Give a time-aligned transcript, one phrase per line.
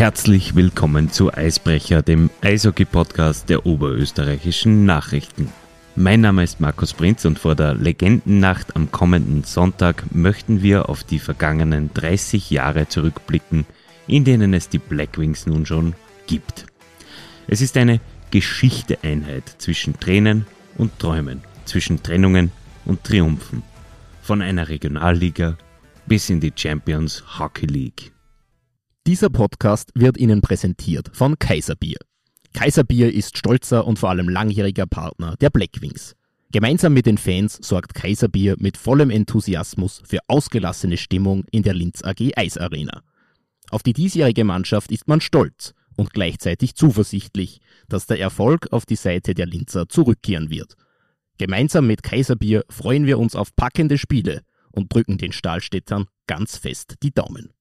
[0.00, 5.52] Herzlich willkommen zu Eisbrecher, dem Eishockey-Podcast der oberösterreichischen Nachrichten.
[5.94, 11.04] Mein Name ist Markus Prinz und vor der Legendennacht am kommenden Sonntag möchten wir auf
[11.04, 13.66] die vergangenen 30 Jahre zurückblicken,
[14.06, 15.92] in denen es die Blackwings nun schon
[16.26, 16.64] gibt.
[17.46, 20.46] Es ist eine Geschichteeinheit zwischen Tränen
[20.78, 22.52] und Träumen, zwischen Trennungen
[22.86, 23.62] und Triumphen,
[24.22, 25.58] von einer Regionalliga
[26.06, 28.12] bis in die Champions Hockey League.
[29.06, 31.96] Dieser Podcast wird Ihnen präsentiert von Kaiserbier.
[32.52, 36.14] Kaiserbier ist stolzer und vor allem langjähriger Partner der Blackwings.
[36.52, 42.04] Gemeinsam mit den Fans sorgt Kaiserbier mit vollem Enthusiasmus für ausgelassene Stimmung in der Linz
[42.04, 43.02] AG Eisarena.
[43.70, 48.96] Auf die diesjährige Mannschaft ist man stolz und gleichzeitig zuversichtlich, dass der Erfolg auf die
[48.96, 50.74] Seite der Linzer zurückkehren wird.
[51.38, 56.96] Gemeinsam mit Kaiserbier freuen wir uns auf packende Spiele und drücken den Stahlstädtern ganz fest
[57.02, 57.54] die Daumen.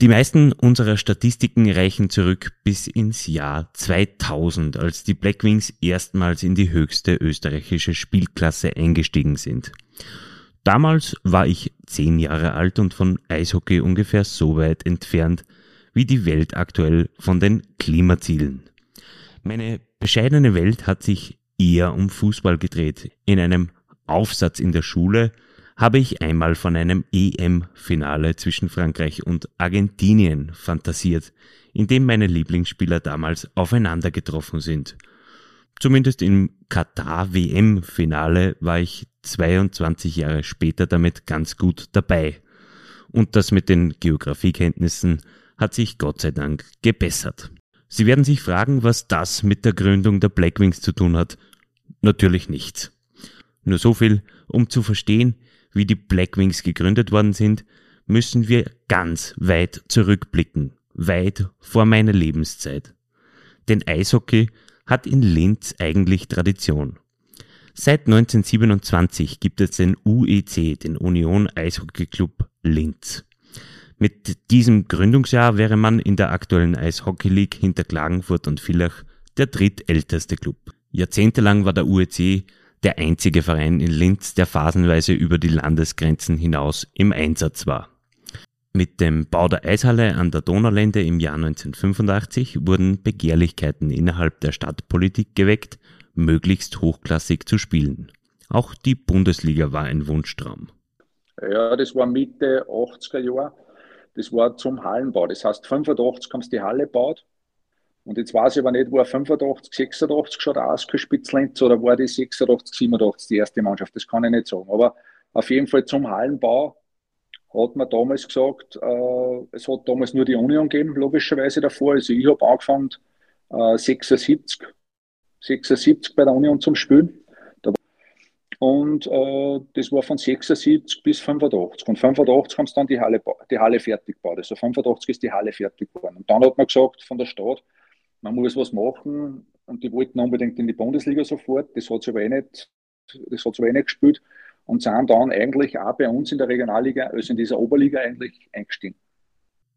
[0.00, 6.54] Die meisten unserer Statistiken reichen zurück bis ins Jahr 2000, als die Blackwings erstmals in
[6.54, 9.72] die höchste österreichische Spielklasse eingestiegen sind.
[10.62, 15.44] Damals war ich zehn Jahre alt und von Eishockey ungefähr so weit entfernt
[15.94, 18.70] wie die Welt aktuell von den Klimazielen.
[19.42, 23.10] Meine bescheidene Welt hat sich eher um Fußball gedreht.
[23.24, 23.70] In einem
[24.06, 25.32] Aufsatz in der Schule
[25.78, 31.32] habe ich einmal von einem EM-Finale zwischen Frankreich und Argentinien fantasiert,
[31.72, 34.96] in dem meine Lieblingsspieler damals aufeinander getroffen sind.
[35.78, 42.42] Zumindest im Katar-WM-Finale war ich 22 Jahre später damit ganz gut dabei.
[43.12, 45.22] Und das mit den Geografiekenntnissen
[45.56, 47.52] hat sich Gott sei Dank gebessert.
[47.86, 51.38] Sie werden sich fragen, was das mit der Gründung der Blackwings zu tun hat.
[52.00, 52.90] Natürlich nichts.
[53.62, 55.36] Nur so viel, um zu verstehen,
[55.78, 57.64] wie die Blackwings gegründet worden sind,
[58.06, 62.94] müssen wir ganz weit zurückblicken, weit vor meiner Lebenszeit.
[63.68, 64.50] Denn Eishockey
[64.86, 66.98] hat in Linz eigentlich Tradition.
[67.74, 73.24] Seit 1927 gibt es den UEC, den Union Eishockey Club Linz.
[73.98, 79.04] Mit diesem Gründungsjahr wäre man in der aktuellen Eishockey League hinter Klagenfurt und Villach
[79.36, 80.56] der drittälteste Club.
[80.90, 82.44] Jahrzehntelang war der UEC
[82.82, 87.88] der einzige Verein in Linz, der phasenweise über die Landesgrenzen hinaus im Einsatz war.
[88.72, 94.52] Mit dem Bau der Eishalle an der Donaulände im Jahr 1985 wurden Begehrlichkeiten innerhalb der
[94.52, 95.78] Stadtpolitik geweckt,
[96.14, 98.12] möglichst hochklassig zu spielen.
[98.48, 100.68] Auch die Bundesliga war ein Wunschtraum.
[101.40, 103.52] Ja, das war Mitte 80er Jahre.
[104.14, 105.26] Das war zum Hallenbau.
[105.26, 107.24] Das heißt, 85 haben sie die Halle gebaut
[108.08, 112.06] und jetzt weiß ich aber nicht, war 85, 86 schon der Asker-Spitzlenz oder war die
[112.06, 113.94] 86, 87 die erste Mannschaft?
[113.94, 114.66] Das kann ich nicht sagen.
[114.70, 114.96] Aber
[115.34, 116.74] auf jeden Fall zum Hallenbau
[117.52, 121.94] hat man damals gesagt, äh, es hat damals nur die Union gegeben, logischerweise davor.
[121.96, 122.88] Also ich habe angefangen
[123.50, 124.66] äh, 76,
[125.42, 127.26] 76 bei der Union zum Spielen.
[128.58, 131.86] Und äh, das war von 76 bis 85.
[131.86, 134.38] Und 85 haben sie dann die Halle, die Halle fertig gebaut.
[134.38, 136.16] Also 85 ist die Halle fertig geworden.
[136.16, 137.62] Und dann hat man gesagt von der Stadt,
[138.20, 141.76] man muss was machen und die wollten unbedingt in die Bundesliga sofort.
[141.76, 142.70] Das hat sich aber eh nicht,
[143.30, 144.22] das hat aber eh nicht gespielt
[144.64, 148.48] und sind dann eigentlich auch bei uns in der Regionalliga, also in dieser Oberliga eigentlich
[148.52, 148.96] eingestiegen.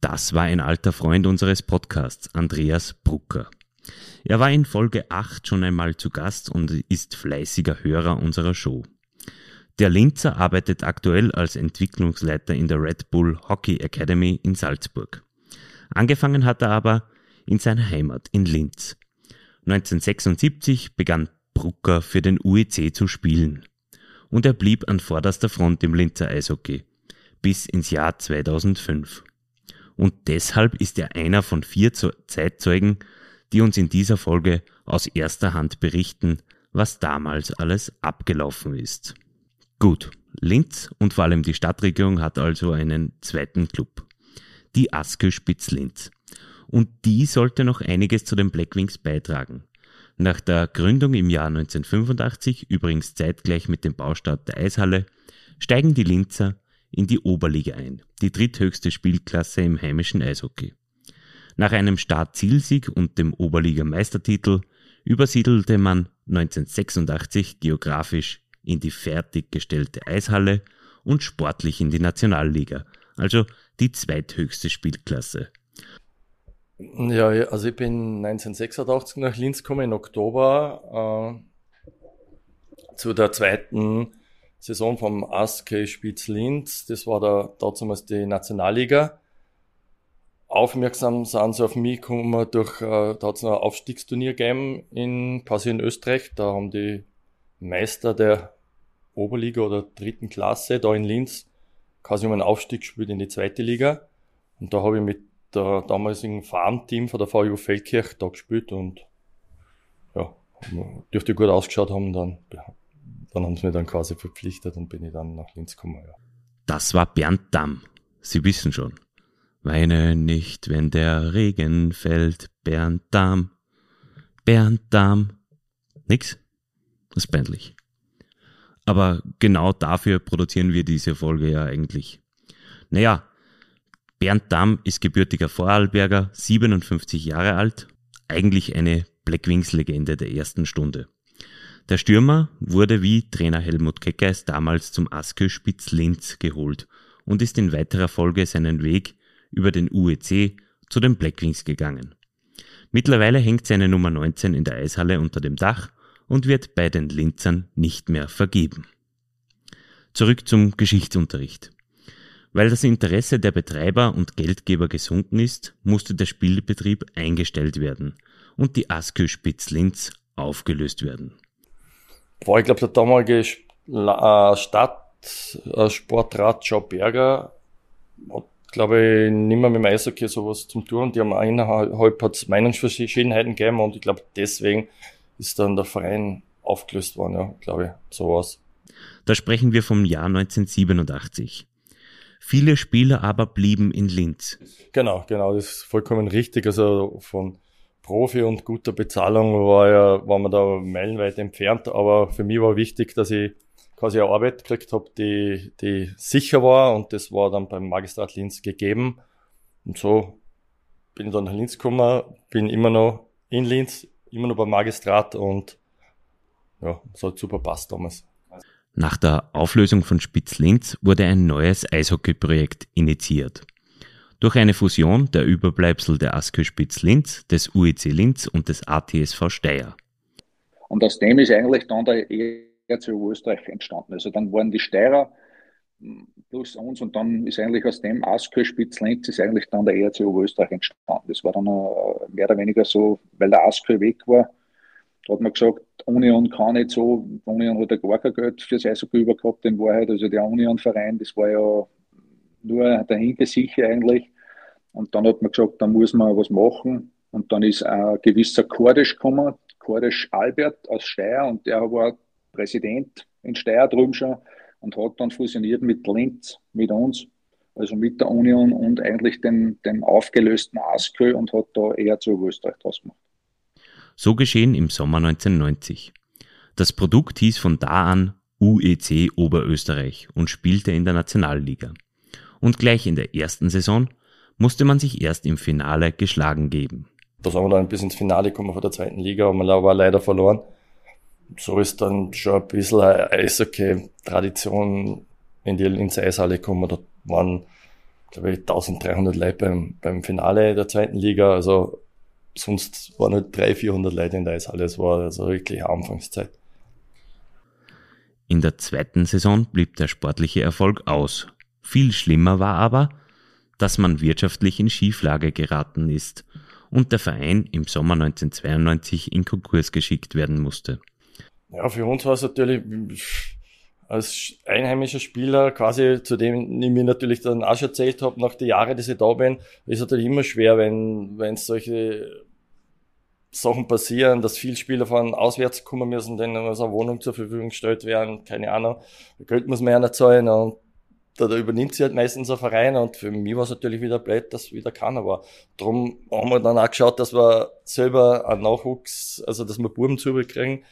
[0.01, 3.49] Das war ein alter Freund unseres Podcasts, Andreas Brucker.
[4.23, 8.83] Er war in Folge 8 schon einmal zu Gast und ist fleißiger Hörer unserer Show.
[9.79, 15.23] Der Linzer arbeitet aktuell als Entwicklungsleiter in der Red Bull Hockey Academy in Salzburg.
[15.89, 17.03] Angefangen hat er aber
[17.45, 18.97] in seiner Heimat in Linz.
[19.65, 23.65] 1976 begann Brucker für den UEC zu spielen.
[24.29, 26.83] Und er blieb an vorderster Front im Linzer Eishockey
[27.41, 29.23] bis ins Jahr 2005.
[29.95, 32.99] Und deshalb ist er einer von vier Zeitzeugen,
[33.51, 36.37] die uns in dieser Folge aus erster Hand berichten,
[36.71, 39.15] was damals alles abgelaufen ist.
[39.79, 44.07] Gut, Linz und vor allem die Stadtregierung hat also einen zweiten Club.
[44.75, 46.11] Die Aske Spitz Linz
[46.71, 49.63] und die sollte noch einiges zu den Blackwings beitragen.
[50.17, 55.05] Nach der Gründung im Jahr 1985, übrigens zeitgleich mit dem Baustart der Eishalle,
[55.59, 56.55] steigen die Linzer
[56.89, 60.73] in die Oberliga ein, die dritthöchste Spielklasse im heimischen Eishockey.
[61.57, 64.61] Nach einem Start-Zielsieg und dem Oberliga-Meistertitel
[65.03, 70.61] übersiedelte man 1986 geografisch in die fertiggestellte Eishalle
[71.03, 72.85] und sportlich in die Nationalliga,
[73.15, 73.45] also
[73.79, 75.51] die zweithöchste Spielklasse.
[76.81, 81.41] Ja, also ich bin 1986 nach Linz gekommen, im Oktober,
[81.93, 84.13] äh, zu der zweiten
[84.59, 86.85] Saison vom ASK Spitz Linz.
[86.85, 89.19] Das war da damals die Nationalliga.
[90.47, 95.45] aufmerksam sind sie auf mich gekommen durch, äh, da hat es ein Aufstiegsturnier gegeben in,
[95.45, 96.31] quasi in Österreich.
[96.35, 97.05] Da haben die
[97.59, 98.55] Meister der
[99.13, 101.47] Oberliga oder dritten Klasse da in Linz
[102.03, 104.09] quasi um einen Aufstieg gespielt in die zweite Liga.
[104.59, 109.01] Und da habe ich mit der damaligen Farmteam von der VU Feldkirch da gespielt und
[110.15, 110.35] ja,
[111.13, 112.39] dürfte gut ausgeschaut haben, dann,
[113.33, 116.03] dann haben sie mich dann quasi verpflichtet und bin ich dann nach Linz gekommen.
[116.05, 116.13] Ja.
[116.65, 117.81] Das war Bernd Damm.
[118.21, 118.93] Sie wissen schon.
[119.63, 123.51] Weine nicht, wenn der Regen fällt, Bernd Damm.
[124.45, 125.33] Bernd Damm.
[126.07, 126.37] Nix?
[127.09, 127.75] Das ist peinlich.
[128.85, 132.21] Aber genau dafür produzieren wir diese Folge ja eigentlich.
[132.89, 133.23] Naja,
[134.21, 137.87] Bernd Damm ist gebürtiger Vorarlberger, 57 Jahre alt,
[138.27, 141.07] eigentlich eine Blackwings-Legende der ersten Stunde.
[141.89, 146.87] Der Stürmer wurde wie Trainer Helmut Keckeis damals zum Askö Spitz Linz geholt
[147.25, 149.15] und ist in weiterer Folge seinen Weg
[149.49, 150.55] über den UEC
[150.87, 152.13] zu den Blackwings gegangen.
[152.91, 155.89] Mittlerweile hängt seine Nummer 19 in der Eishalle unter dem Dach
[156.27, 158.85] und wird bei den Linzern nicht mehr vergeben.
[160.13, 161.71] Zurück zum Geschichtsunterricht.
[162.53, 168.15] Weil das Interesse der Betreiber und Geldgeber gesunken ist, musste der Spielbetrieb eingestellt werden
[168.57, 171.33] und die Askö Spitz Linz aufgelöst werden.
[172.43, 177.53] Boah, ich glaube, der damalige äh, Stadtsportrat äh, Joe Berger
[178.33, 181.13] hat, glaube ich, nicht mehr mit dem Eishockey sowas zum tun.
[181.13, 184.89] Die haben eineinhalb hat Meinungsverschiedenheiten gegeben und ich glaube, deswegen
[185.37, 188.59] ist dann der Verein aufgelöst worden, ja, glaube ich, sowas.
[189.25, 191.67] Da sprechen wir vom Jahr 1987.
[192.43, 194.57] Viele Spieler aber blieben in Linz.
[194.93, 196.65] Genau, genau, das ist vollkommen richtig.
[196.65, 197.59] Also von
[198.01, 202.75] Profi und guter Bezahlung war ja, war man da meilenweit entfernt, aber für mich war
[202.75, 203.51] wichtig, dass ich
[203.95, 208.35] quasi eine Arbeit gekriegt habe, die, die sicher war und das war dann beim Magistrat
[208.35, 209.19] Linz gegeben.
[209.85, 210.39] Und so
[211.13, 215.35] bin ich dann nach Linz gekommen, bin immer noch in Linz, immer noch beim Magistrat
[215.35, 215.77] und
[216.81, 218.25] ja, es hat super passt damals.
[218.93, 223.61] Nach der Auflösung von Spitz-Linz wurde ein neues Eishockeyprojekt initiiert.
[224.41, 229.95] Durch eine Fusion der Überbleibsel der Askö Spitz-Linz, des UEC Linz und des ATSV Steyr.
[230.89, 234.13] Und aus dem ist eigentlich dann der ERCO Österreich entstanden.
[234.13, 235.31] Also dann waren die Steirer
[236.49, 240.43] plus uns und dann ist eigentlich aus dem Askö Spitz-Linz ist eigentlich dann der ERCO
[240.43, 241.27] Österreich entstanden.
[241.29, 244.49] Das war dann äh, mehr oder weniger so, weil der Askö weg war,
[245.31, 249.21] hat man gesagt, Union kann nicht so, Union hat ja gar kein Geld fürs Eishockey
[249.21, 250.09] über gehabt in Wahrheit.
[250.09, 251.87] Also der Union-Verein, das war ja
[252.63, 254.29] nur dahinter sicher eigentlich.
[254.93, 257.11] Und dann hat man gesagt, da muss man was machen.
[257.31, 262.17] Und dann ist ein gewisser Kordisch gekommen, Kordisch Albert aus Steyr, und der war
[262.51, 264.37] Präsident in Steyr drüben schon
[264.81, 267.25] und hat dann fusioniert mit Linz, mit uns,
[267.75, 272.45] also mit der Union und eigentlich den, den aufgelösten ASKÖ und hat da eher zu
[272.45, 273.17] Österreich draus gemacht.
[274.23, 276.13] So geschehen im Sommer 1990.
[276.75, 281.91] Das Produkt hieß von da an UEC Oberösterreich und spielte in der Nationalliga.
[282.59, 284.09] Und gleich in der ersten Saison
[284.59, 287.07] musste man sich erst im Finale geschlagen geben.
[287.41, 289.95] Da sind wir dann bis ins Finale gekommen von der zweiten Liga, aber man war
[289.95, 290.59] leider verloren.
[291.57, 295.25] So ist dann schon ein bisschen Eishockey-Tradition
[295.63, 296.87] in die ins Eishalle gekommen.
[296.87, 297.63] Da waren,
[298.29, 301.55] glaube ich, 1300 Leute beim, beim Finale der zweiten Liga.
[301.55, 302.03] Also
[302.57, 304.83] sonst waren halt 300, 400 Leute in der Eishalle.
[304.83, 306.49] Es war also wirklich Anfangszeit.
[308.47, 311.47] In der zweiten Saison blieb der sportliche Erfolg aus.
[311.81, 313.09] Viel schlimmer war aber,
[313.77, 316.45] dass man wirtschaftlich in Schieflage geraten ist
[316.89, 320.99] und der Verein im Sommer 1992 in Konkurs geschickt werden musste.
[321.69, 322.83] Ja, für uns war es natürlich
[324.11, 328.55] als einheimischer Spieler, quasi zu dem ich mir natürlich dann auch schon erzählt habe, nach
[328.55, 332.43] den Jahren, die ich da bin, ist natürlich immer schwer, wenn, wenn solche
[333.51, 337.69] Sachen passieren, dass viele Spieler von auswärts kommen müssen, denen muss eine Wohnung zur Verfügung
[337.69, 338.97] gestellt werden, keine Ahnung,
[339.47, 340.75] Geld muss man ja zahlen und
[341.37, 344.19] da, da übernimmt sie halt meistens ein Verein und für mich war es natürlich wieder
[344.19, 345.45] blöd, dass wieder keiner war.
[345.77, 350.17] Darum haben wir dann auch geschaut, dass wir selber einen Nachwuchs, also dass wir Buben
[350.17, 350.83] zubekriegen,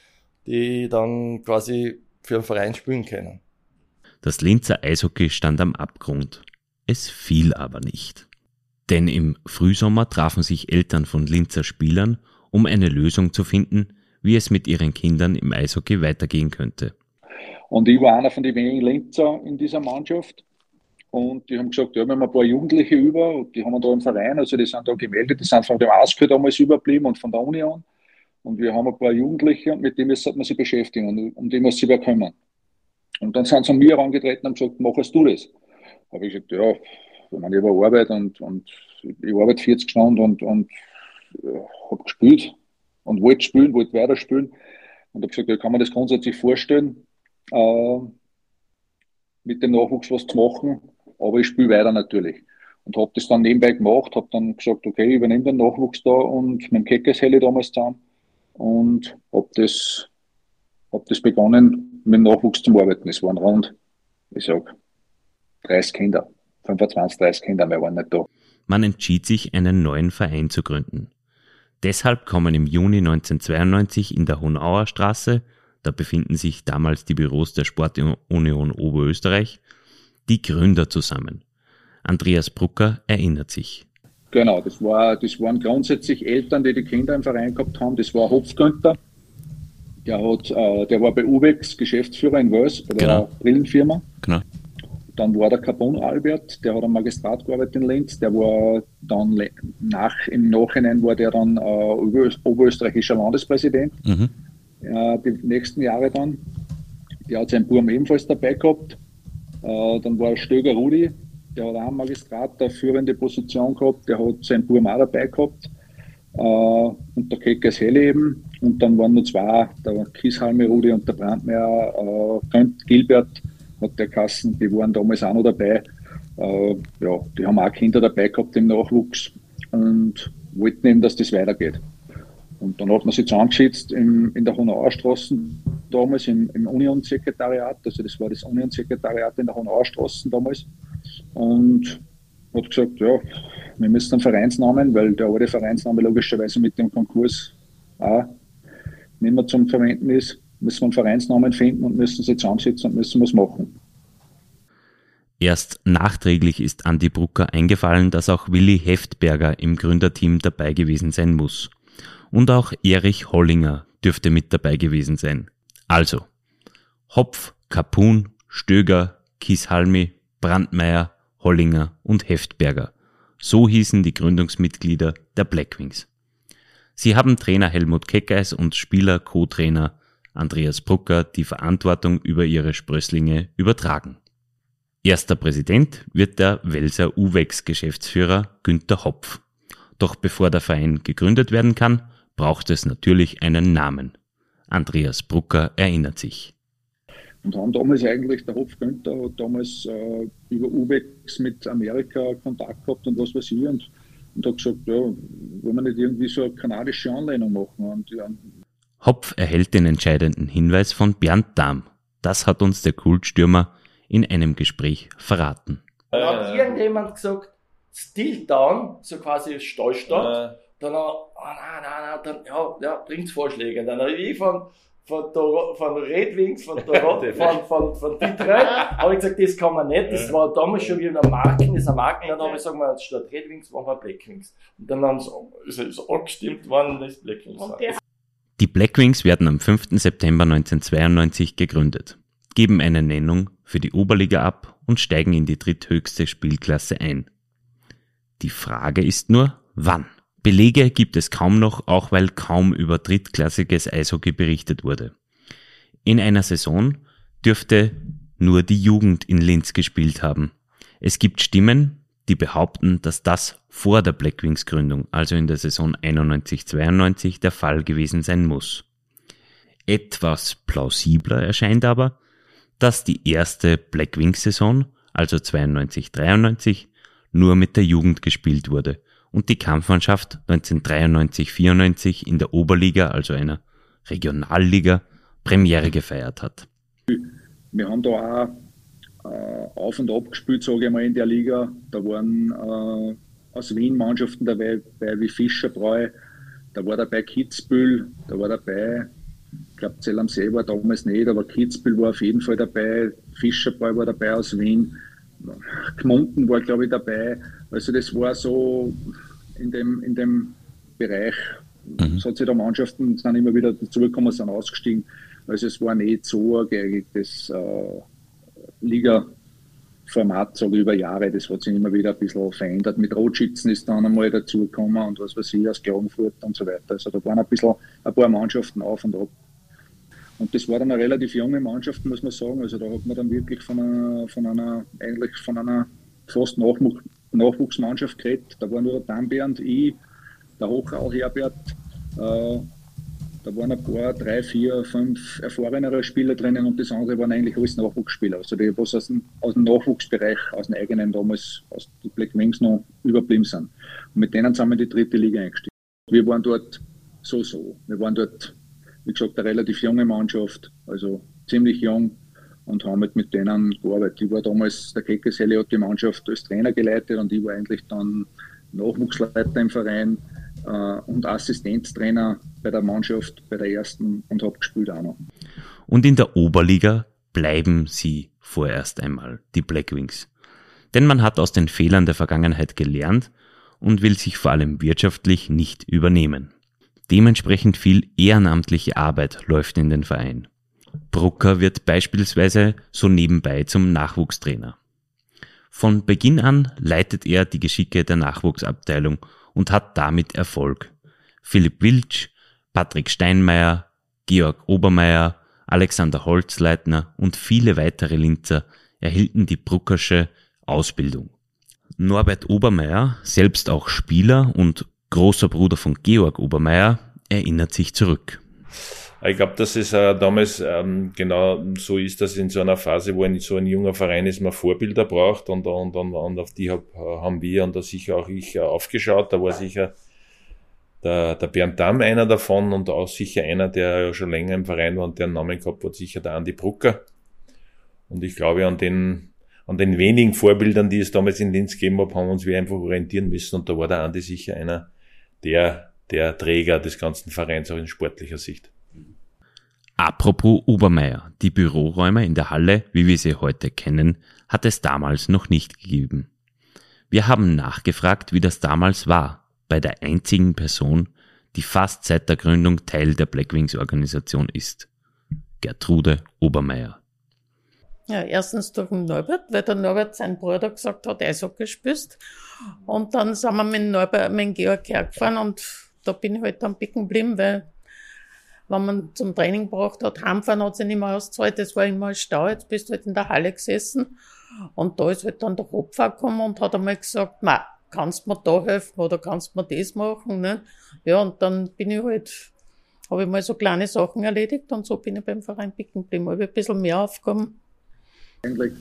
[0.46, 3.40] die dann quasi für einen Verein spielen können.
[4.22, 6.44] Das Linzer Eishockey stand am Abgrund.
[6.88, 8.28] Es fiel aber nicht.
[8.90, 12.20] Denn im Frühsommer trafen sich Eltern von Linzer Spielern,
[12.52, 16.96] um eine Lösung zu finden, wie es mit ihren Kindern im Eishockey weitergehen könnte.
[17.70, 20.44] Und ich war einer von den wenigen Linzer in dieser Mannschaft.
[21.12, 23.80] Und die haben gesagt, ja, wir haben ein paar Jugendliche über, und die haben wir
[23.80, 27.08] da im Verein, also die sind da gemeldet, die sind von dem Auskür damals überblieben
[27.08, 27.84] und von der Union.
[28.44, 31.50] Und wir haben ein paar Jugendliche und mit denen sollte man sich beschäftigen und um
[31.50, 32.34] die muss sich wer kümmern.
[33.20, 35.50] Und dann sind sie an mir herangetreten und gesagt, machst du das?
[36.12, 36.74] Habe ich gesagt, ja,
[37.32, 38.70] wenn man über Arbeit und, und
[39.04, 40.72] ich arbeite 40 Stunden und, und
[41.44, 41.60] äh,
[41.92, 42.56] habe gespielt
[43.04, 44.54] und wollte spielen, wollte weiter spielen.
[45.12, 47.06] Und habe gesagt, ja, kann man das grundsätzlich vorstellen,
[47.52, 48.00] äh,
[49.44, 50.82] mit dem Nachwuchs was zu machen,
[51.20, 52.44] aber ich spiele weiter natürlich.
[52.86, 56.12] Und habe das dann nebenbei gemacht, habe dann gesagt, okay, ich übernehme den Nachwuchs da
[56.12, 58.02] und mit dem Keckershelle damals zusammen
[58.60, 60.08] und habe das,
[60.92, 63.08] hab das begonnen, mit dem Nachwuchs zu arbeiten.
[63.10, 63.74] Es waren rund,
[64.32, 64.76] ich sag,
[65.64, 66.30] 30 Kinder,
[66.66, 68.26] 25, 30 Kinder, mehr waren nicht da.
[68.68, 71.10] Man entschied sich, einen neuen Verein zu gründen.
[71.84, 75.42] Deshalb kommen im Juni 1992 in der Honauer Straße,
[75.82, 79.62] da befinden sich damals die Büros der Sportunion Oberösterreich,
[80.28, 81.46] die Gründer zusammen.
[82.04, 83.89] Andreas Brucker erinnert sich.
[84.32, 87.96] Genau, das, war, das waren grundsätzlich Eltern, die die Kinder im Verein gehabt haben.
[87.96, 88.96] Das war Hopfgünther.
[90.06, 93.30] Der, hat, äh, der war bei UBEX Geschäftsführer in Wels, bei der genau.
[93.40, 94.02] Brillenfirma.
[94.22, 94.40] Genau.
[95.16, 98.20] Dann war der Carbon Albert, der hat am Magistrat gearbeitet in Linz.
[98.20, 99.38] Der war dann
[99.80, 103.92] nach, im Nachhinein war der dann äh, oberösterreichischer Landespräsident.
[104.06, 104.30] Mhm.
[104.82, 106.38] Äh, die nächsten Jahre dann.
[107.30, 108.98] Der hat seinen Burm ebenfalls dabei gehabt.
[109.62, 111.12] Äh, dann war Stöger Rudi,
[111.56, 114.08] der hat auch am Magistrat eine führende Position gehabt.
[114.08, 115.70] Der hat seinen Burm auch dabei gehabt.
[116.34, 118.44] Äh, und der Keckers Helle eben.
[118.62, 123.42] Und dann waren nur zwei, der Kieshalme Rudi und der Brandmeier, äh, Gilbert
[123.82, 125.84] hat der Kassen, die waren damals auch noch dabei.
[126.38, 129.32] Äh, ja, die haben auch Kinder dabei gehabt im Nachwuchs
[129.72, 131.80] und wollten eben, dass das weitergeht.
[132.60, 135.38] Und dann hat man sich zusammengeschätzt in, in der Honauer Straße
[135.90, 140.66] damals im, im Union-Sekretariat, also das war das Union-Sekretariat in der Honauer Straße damals
[141.34, 142.00] und
[142.54, 143.20] hat gesagt, ja,
[143.78, 147.54] wir müssen einen Vereinsnamen, weil der alte Vereinsname logischerweise mit dem Konkurs
[148.00, 148.24] auch
[149.20, 152.98] nicht mehr zum Verwenden ist müssen wir einen Vereinsnamen finden und müssen sie zusammensetzen und
[152.98, 153.80] müssen was machen.
[155.40, 161.34] Erst nachträglich ist Andi Brucker eingefallen, dass auch Willi Heftberger im Gründerteam dabei gewesen sein
[161.34, 161.70] muss.
[162.30, 165.50] Und auch Erich Hollinger dürfte mit dabei gewesen sein.
[165.88, 166.26] Also,
[167.16, 172.94] Hopf, Kapun, Stöger, Kieshalmi, Brandmeier, Hollinger und Heftberger.
[173.38, 176.08] So hießen die Gründungsmitglieder der Blackwings.
[176.96, 179.98] Sie haben Trainer Helmut Keckeis und Spieler Co-Trainer
[180.34, 184.18] Andreas Brucker die Verantwortung über ihre Sprösslinge übertragen.
[185.04, 189.40] Erster Präsident wird der Welser Uwex-Geschäftsführer Günter Hopf.
[189.98, 192.04] Doch bevor der Verein gegründet werden kann,
[192.36, 194.18] braucht es natürlich einen Namen.
[194.68, 196.54] Andreas Brucker erinnert sich.
[197.44, 202.86] Und haben damals eigentlich, der Hopf Günther hat damals äh, über Uwex mit Amerika Kontakt
[202.86, 203.90] gehabt und was weiß ich und,
[204.36, 207.86] und hat gesagt, ja, wollen wir nicht irgendwie so eine kanadische Anlehnung machen?
[207.86, 208.28] Und ja,
[209.06, 211.84] Hopf erhält den entscheidenden Hinweis von Bernd Dahm.
[212.22, 213.74] Das hat uns der Kultstürmer
[214.10, 215.82] in einem Gespräch verraten.
[216.12, 217.50] Dann hat irgendjemand gesagt,
[217.94, 220.54] Still Down, so quasi Stallstadt.
[220.54, 220.58] Äh.
[220.80, 223.86] Dann hat oh, nein, nein, nein, dann, ja, ja, bringt Vorschläge.
[223.86, 224.64] Dann habe ich von,
[225.10, 228.66] von, von Red Wings, von, Toronto, von, von, von Detroit,
[228.98, 230.12] habe ich gesagt, das kann man nicht.
[230.12, 232.28] Das war damals schon wieder eine Marken, das ist eine Marken.
[232.30, 234.56] Dann habe ich gesagt, statt Red Wings machen wir Black Wings.
[234.78, 235.30] Und dann haben sie,
[235.68, 237.98] ist es abgestimmt worden, das Black Wings.
[238.60, 239.88] Die Blackwings werden am 5.
[239.92, 242.20] September 1992 gegründet,
[242.56, 247.30] geben eine Nennung für die Oberliga ab und steigen in die dritthöchste Spielklasse ein.
[248.42, 250.08] Die Frage ist nur, wann?
[250.42, 255.16] Belege gibt es kaum noch, auch weil kaum über drittklassiges Eishockey berichtet wurde.
[256.04, 256.98] In einer Saison
[257.44, 257.92] dürfte
[258.38, 260.52] nur die Jugend in Linz gespielt haben.
[261.02, 265.96] Es gibt Stimmen, die behaupten, dass das vor der Blackwings Gründung, also in der Saison
[265.98, 268.86] 91-92, der Fall gewesen sein muss.
[269.86, 272.20] Etwas plausibler erscheint aber,
[272.78, 276.88] dass die erste Blackwings Saison, also 92-93,
[277.32, 283.60] nur mit der Jugend gespielt wurde und die Kampfmannschaft 1993-94 in der Oberliga, also einer
[284.10, 285.02] Regionalliga,
[285.44, 286.68] Premiere gefeiert hat.
[287.72, 288.50] Wir haben da auch
[289.26, 291.72] äh, auf und ab gespielt, sage ich mal, in der Liga.
[291.92, 296.10] Da waren äh, aus Wien Mannschaften dabei, wie Fischerbräu,
[296.74, 299.08] da war dabei Kitzbühel, da war dabei,
[299.72, 303.12] ich glaube Zell am See war damals nicht, aber Kitzbühel war auf jeden Fall dabei,
[303.34, 304.96] Fischerbräu war dabei aus Wien,
[305.98, 307.40] Gmunden war glaube ich dabei.
[307.72, 308.94] Also das war so
[309.60, 310.54] in dem, in dem
[310.98, 311.36] Bereich,
[311.86, 312.18] mhm.
[312.18, 315.06] es hat sich da Mannschaften sind immer wieder dazugekommen, sind ausgestiegen.
[315.48, 318.02] Also es war nicht so ein geeignetes äh,
[318.82, 321.32] Liga-Format, sage ich, über Jahre.
[321.32, 322.98] Das hat sich immer wieder ein bisschen verändert.
[322.98, 326.84] Mit Rotschützen ist dann einmal dazugekommen und was weiß ich, aus Klagenfurt und so weiter.
[326.90, 329.30] Also da waren ein bisschen ein paar Mannschaften auf und ab.
[330.40, 332.62] Und das war dann eine relativ junge Mannschaft, muss man sagen.
[332.62, 335.88] Also da hat man dann wirklich von einer, von einer eigentlich von einer
[336.28, 338.58] fast Nachwuch Nachwuchsmannschaft geredet.
[338.60, 339.94] Da waren nur der Dambernd, ich,
[340.60, 341.54] der Hochrau Herbert,
[342.18, 342.60] äh,
[343.44, 347.56] da waren ein paar, drei, vier, fünf erfahrenere Spieler drinnen und das andere waren eigentlich
[347.56, 348.38] alles Nachwuchsspieler.
[348.38, 352.36] Also die, was aus dem, aus dem Nachwuchsbereich, aus dem eigenen damals, aus den Black
[352.36, 353.70] Wings noch überblieben sind.
[354.14, 355.74] Und mit denen sind wir in die dritte Liga eingestiegen.
[356.12, 356.82] Wir waren dort
[357.22, 357.78] so, so.
[357.88, 358.54] Wir waren dort,
[359.10, 362.12] wie gesagt, eine relativ junge Mannschaft, also ziemlich jung
[362.66, 364.22] und haben halt mit denen gearbeitet.
[364.22, 367.82] Ich war damals, der Keckes hat die Mannschaft als Trainer geleitet und ich war eigentlich
[367.88, 368.28] dann
[368.72, 370.20] Nachwuchsleiter im Verein
[370.66, 375.18] äh, und Assistenztrainer bei der Mannschaft, bei der ersten und habe gespielt auch noch.
[375.88, 380.28] Und in der Oberliga bleiben sie vorerst einmal, die Blackwings.
[380.94, 383.32] Denn man hat aus den Fehlern der Vergangenheit gelernt
[383.80, 386.54] und will sich vor allem wirtschaftlich nicht übernehmen.
[387.12, 390.48] Dementsprechend viel ehrenamtliche Arbeit läuft in den Verein.
[391.12, 394.78] Brucker wird beispielsweise so nebenbei zum Nachwuchstrainer.
[395.72, 399.20] Von Beginn an leitet er die Geschicke der Nachwuchsabteilung
[399.54, 400.92] und hat damit Erfolg.
[401.42, 402.30] Philipp Wiltsch,
[402.74, 403.88] Patrick Steinmeier,
[404.26, 405.38] Georg Obermeier,
[405.68, 408.66] Alexander Holzleitner und viele weitere Linzer
[409.00, 410.30] erhielten die Bruckersche
[410.66, 411.30] Ausbildung.
[411.98, 417.00] Norbert Obermeier, selbst auch Spieler und großer Bruder von Georg Obermeier,
[417.30, 418.42] erinnert sich zurück.
[419.22, 423.16] Ich glaube, dass es äh, damals ähm, genau so ist, dass in so einer Phase,
[423.16, 426.54] wo ein, so ein junger Verein ist, man Vorbilder braucht und, und, und, und auf
[426.54, 429.34] die hab, haben wir und da sicher auch ich äh, aufgeschaut.
[429.34, 429.94] Da war sicher
[431.04, 434.66] der, der Bernd Damm einer davon und auch sicher einer, der ja schon länger im
[434.66, 437.04] Verein war und der einen Namen gehabt hat, sicher der Andi Brucker.
[438.08, 439.34] Und ich glaube, an den,
[439.68, 442.78] an den wenigen Vorbildern, die es damals in Linz gegeben hat, haben uns wir einfach
[442.78, 444.92] orientieren müssen und da war der Andi sicher einer
[445.44, 448.72] der, der Träger des ganzen Vereins auch in sportlicher Sicht.
[449.98, 455.28] Apropos Obermeier, die Büroräume in der Halle, wie wir sie heute kennen, hat es damals
[455.28, 456.30] noch nicht gegeben.
[457.10, 461.10] Wir haben nachgefragt, wie das damals war, bei der einzigen Person,
[461.56, 464.88] die fast seit der Gründung Teil der Blackwings Organisation ist.
[465.62, 467.02] Gertrude Obermeier.
[468.10, 472.18] Ja, erstens durch den Norbert, weil der Norbert sein Bruder gesagt hat, Eishockey spielst.
[472.88, 475.62] Und dann sind wir mit Norbert, mit Georg hergefahren und
[476.04, 477.72] da bin ich halt dann picken geblieben, weil
[478.68, 482.08] wenn man zum Training gebracht hat, heimfahren hat sich nicht mehr ausgezahlt, das war immer
[482.08, 484.18] ein Stau, jetzt bist du halt in der Halle gesessen.
[484.74, 488.32] Und da ist halt dann der Kopf gekommen und hat einmal gesagt, ma, kannst du
[488.32, 490.64] mir da helfen oder kannst du mir das machen, ne?
[491.06, 492.52] Ja, und dann bin ich halt,
[493.12, 496.28] habe ich mal so kleine Sachen erledigt und so bin ich beim Verein Picken geblieben,
[496.30, 497.62] habe ein bisschen mehr Aufgaben.
[498.44, 498.74] Eigentlich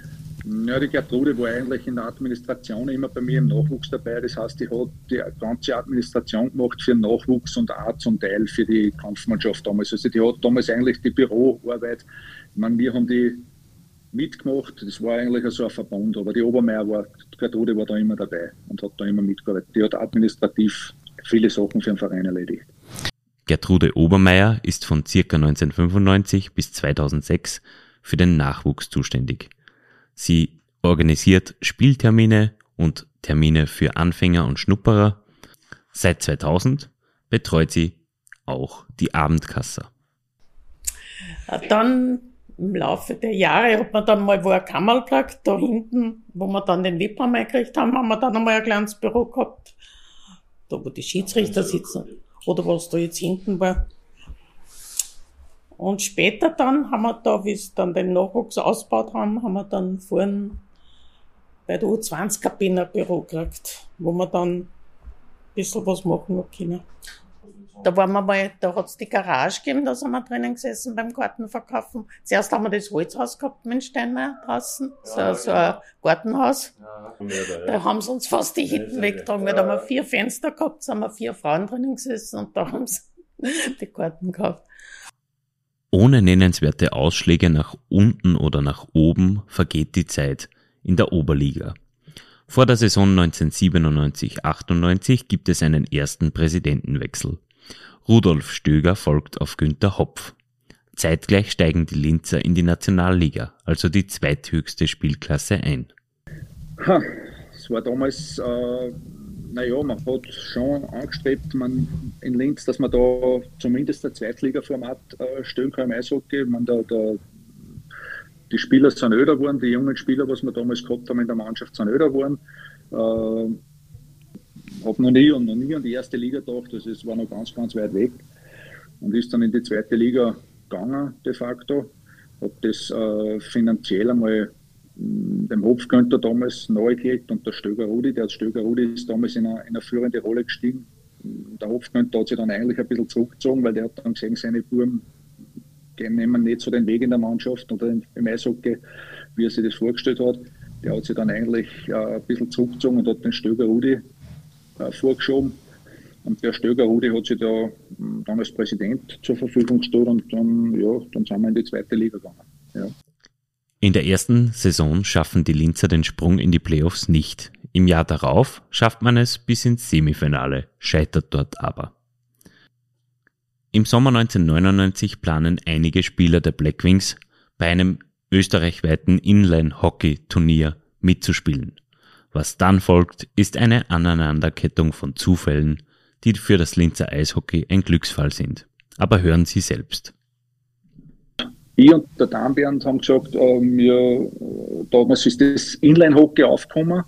[0.44, 4.20] ja, die Gertrude war eigentlich in der Administration immer bei mir im Nachwuchs dabei.
[4.20, 8.64] Das heißt, die hat die ganze Administration gemacht für Nachwuchs und auch zum Teil für
[8.64, 9.92] die Kampfmannschaft damals.
[9.92, 12.04] Also die hat damals eigentlich die Büroarbeit,
[12.54, 13.36] ich meine, wir haben die
[14.12, 17.06] mitgemacht, das war eigentlich so ein Verbund, aber die Obermeier war,
[17.38, 19.68] Gertrude war da immer dabei und hat da immer mitgearbeitet.
[19.74, 20.94] Die hat administrativ
[21.24, 22.64] viele Sachen für den Verein erledigt.
[23.44, 27.60] Gertrude Obermeier ist von circa 1995 bis 2006
[28.08, 29.50] für den Nachwuchs zuständig.
[30.14, 35.22] Sie organisiert Spieltermine und Termine für Anfänger und Schnupperer.
[35.92, 36.88] Seit 2000
[37.28, 37.96] betreut sie
[38.46, 39.84] auch die Abendkasse.
[41.68, 42.20] Dann
[42.56, 46.62] im Laufe der Jahre hat man dann mal, wo ein Kammerplatz da hinten, wo wir
[46.62, 49.74] dann den Webraum eingekriegt haben, haben wir dann einmal ein kleines Büro gehabt.
[50.70, 52.04] Da, wo die Schiedsrichter sitzen.
[52.46, 53.86] Oder was da jetzt hinten war.
[55.78, 59.64] Und später dann haben wir da, wie es dann den Nachwuchs ausgebaut haben, haben wir
[59.64, 60.58] dann vorhin
[61.68, 64.68] bei der U20-Kabine ein Büro gekriegt, wo wir dann ein
[65.54, 66.82] bisschen was machen können.
[67.84, 71.12] Da waren wir mal, da hat's die Garage gegeben, da sind wir drinnen gesessen beim
[71.12, 72.10] Gartenverkaufen.
[72.24, 76.74] Zuerst haben wir das Holzhaus gehabt mit Steinmeier draußen, so, so ein Gartenhaus.
[77.66, 80.88] Da haben sie uns fast die Hitten weggetragen, weil da haben wir vier Fenster gehabt,
[80.88, 83.02] da haben wir vier Frauen drinnen gesessen und da haben sie
[83.80, 84.67] die Garten gehabt.
[85.90, 90.50] Ohne nennenswerte Ausschläge nach unten oder nach oben vergeht die Zeit
[90.82, 91.72] in der Oberliga.
[92.46, 97.38] Vor der Saison 1997-98 gibt es einen ersten Präsidentenwechsel.
[98.06, 100.34] Rudolf Stöger folgt auf Günter Hopf.
[100.94, 105.86] Zeitgleich steigen die Linzer in die Nationalliga, also die zweithöchste Spielklasse ein.
[106.86, 107.00] Ha,
[107.54, 108.92] es war damals äh,
[109.52, 111.88] naja, man hat schon angestrebt, man
[112.20, 116.44] in Linz, dass man da zumindest ein Zweitliga-Format äh, stellen kann im Eishockey.
[116.44, 117.14] Man, da, da,
[118.50, 121.36] die Spieler sind öder geworden, die jungen Spieler, was wir damals gehabt haben in der
[121.36, 122.38] Mannschaft, sind öder geworden.
[122.90, 123.54] Äh,
[124.84, 127.28] habe noch nie und noch nie an die erste Liga gedacht, also es war noch
[127.28, 128.12] ganz, ganz weit weg
[129.00, 130.36] und ist dann in die zweite Liga
[130.68, 131.90] gegangen de facto.
[132.40, 134.52] Habe das äh, finanziell einmal
[134.98, 139.46] dem Hopfgönter damals neu gekriegt und der Stöger Rudi, der Stöger Rudi ist damals in
[139.46, 140.86] eine, in eine führende Rolle gestiegen.
[141.22, 144.62] Der Hopfgönter hat sich dann eigentlich ein bisschen zurückgezogen, weil der hat dann gesehen, seine
[144.62, 145.02] Buben
[146.00, 148.76] nehmen nicht so den Weg in der Mannschaft oder im Eishockey,
[149.36, 150.38] wie er sich das vorgestellt hat.
[150.82, 153.98] Der hat sich dann eigentlich äh, ein bisschen zurückgezogen und hat den Stöger Rudi
[154.78, 155.52] äh, vorgeschoben.
[156.24, 160.32] Und der Stöger Rudi hat sich da hm, dann als Präsident zur Verfügung gestellt und
[160.32, 162.36] dann, ja, dann sind wir in die zweite Liga gegangen.
[162.74, 162.86] Ja.
[163.80, 167.52] In der ersten Saison schaffen die Linzer den Sprung in die Playoffs nicht.
[167.72, 171.94] Im Jahr darauf schafft man es bis ins Semifinale, scheitert dort aber.
[173.70, 177.16] Im Sommer 1999 planen einige Spieler der Blackwings
[177.56, 178.00] bei einem
[178.32, 181.80] österreichweiten Inline-Hockey-Turnier mitzuspielen.
[182.32, 185.82] Was dann folgt, ist eine Aneinanderkettung von Zufällen,
[186.24, 188.66] die für das Linzer Eishockey ein Glücksfall sind.
[188.96, 190.14] Aber hören Sie selbst.
[191.80, 194.28] Ich und der Dambernd haben gesagt, äh, wir,
[194.90, 197.04] damals ist das Inline-Hockey aufgekommen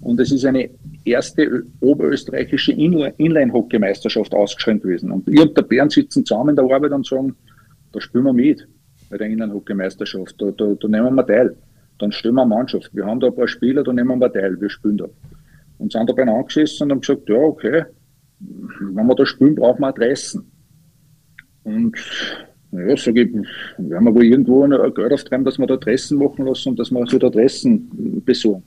[0.00, 0.68] und es ist eine
[1.04, 5.12] erste oberösterreichische Inline-Hockey-Meisterschaft ausgeschrieben gewesen.
[5.12, 7.36] Und ich und der Bernd sitzen zusammen in der Arbeit und sagen,
[7.92, 8.66] da spielen wir mit
[9.10, 11.54] bei der Inline-Hockey-Meisterschaft, da, da, da nehmen wir teil.
[12.00, 12.90] Dann stellen wir eine Mannschaft.
[12.92, 15.06] Wir haben da ein paar Spieler, da nehmen wir teil, wir spielen da.
[15.78, 17.84] Und sind dabei angesessen und haben gesagt, ja, okay,
[18.40, 20.50] wenn wir da spielen, brauchen wir Adressen.
[21.62, 21.96] Und
[22.72, 23.32] ja, sage ich,
[23.78, 26.90] werden wir wohl irgendwo ein Geld auftreiben, dass wir da Adressen machen lassen und dass
[26.90, 28.62] wir so Adressen besorgen.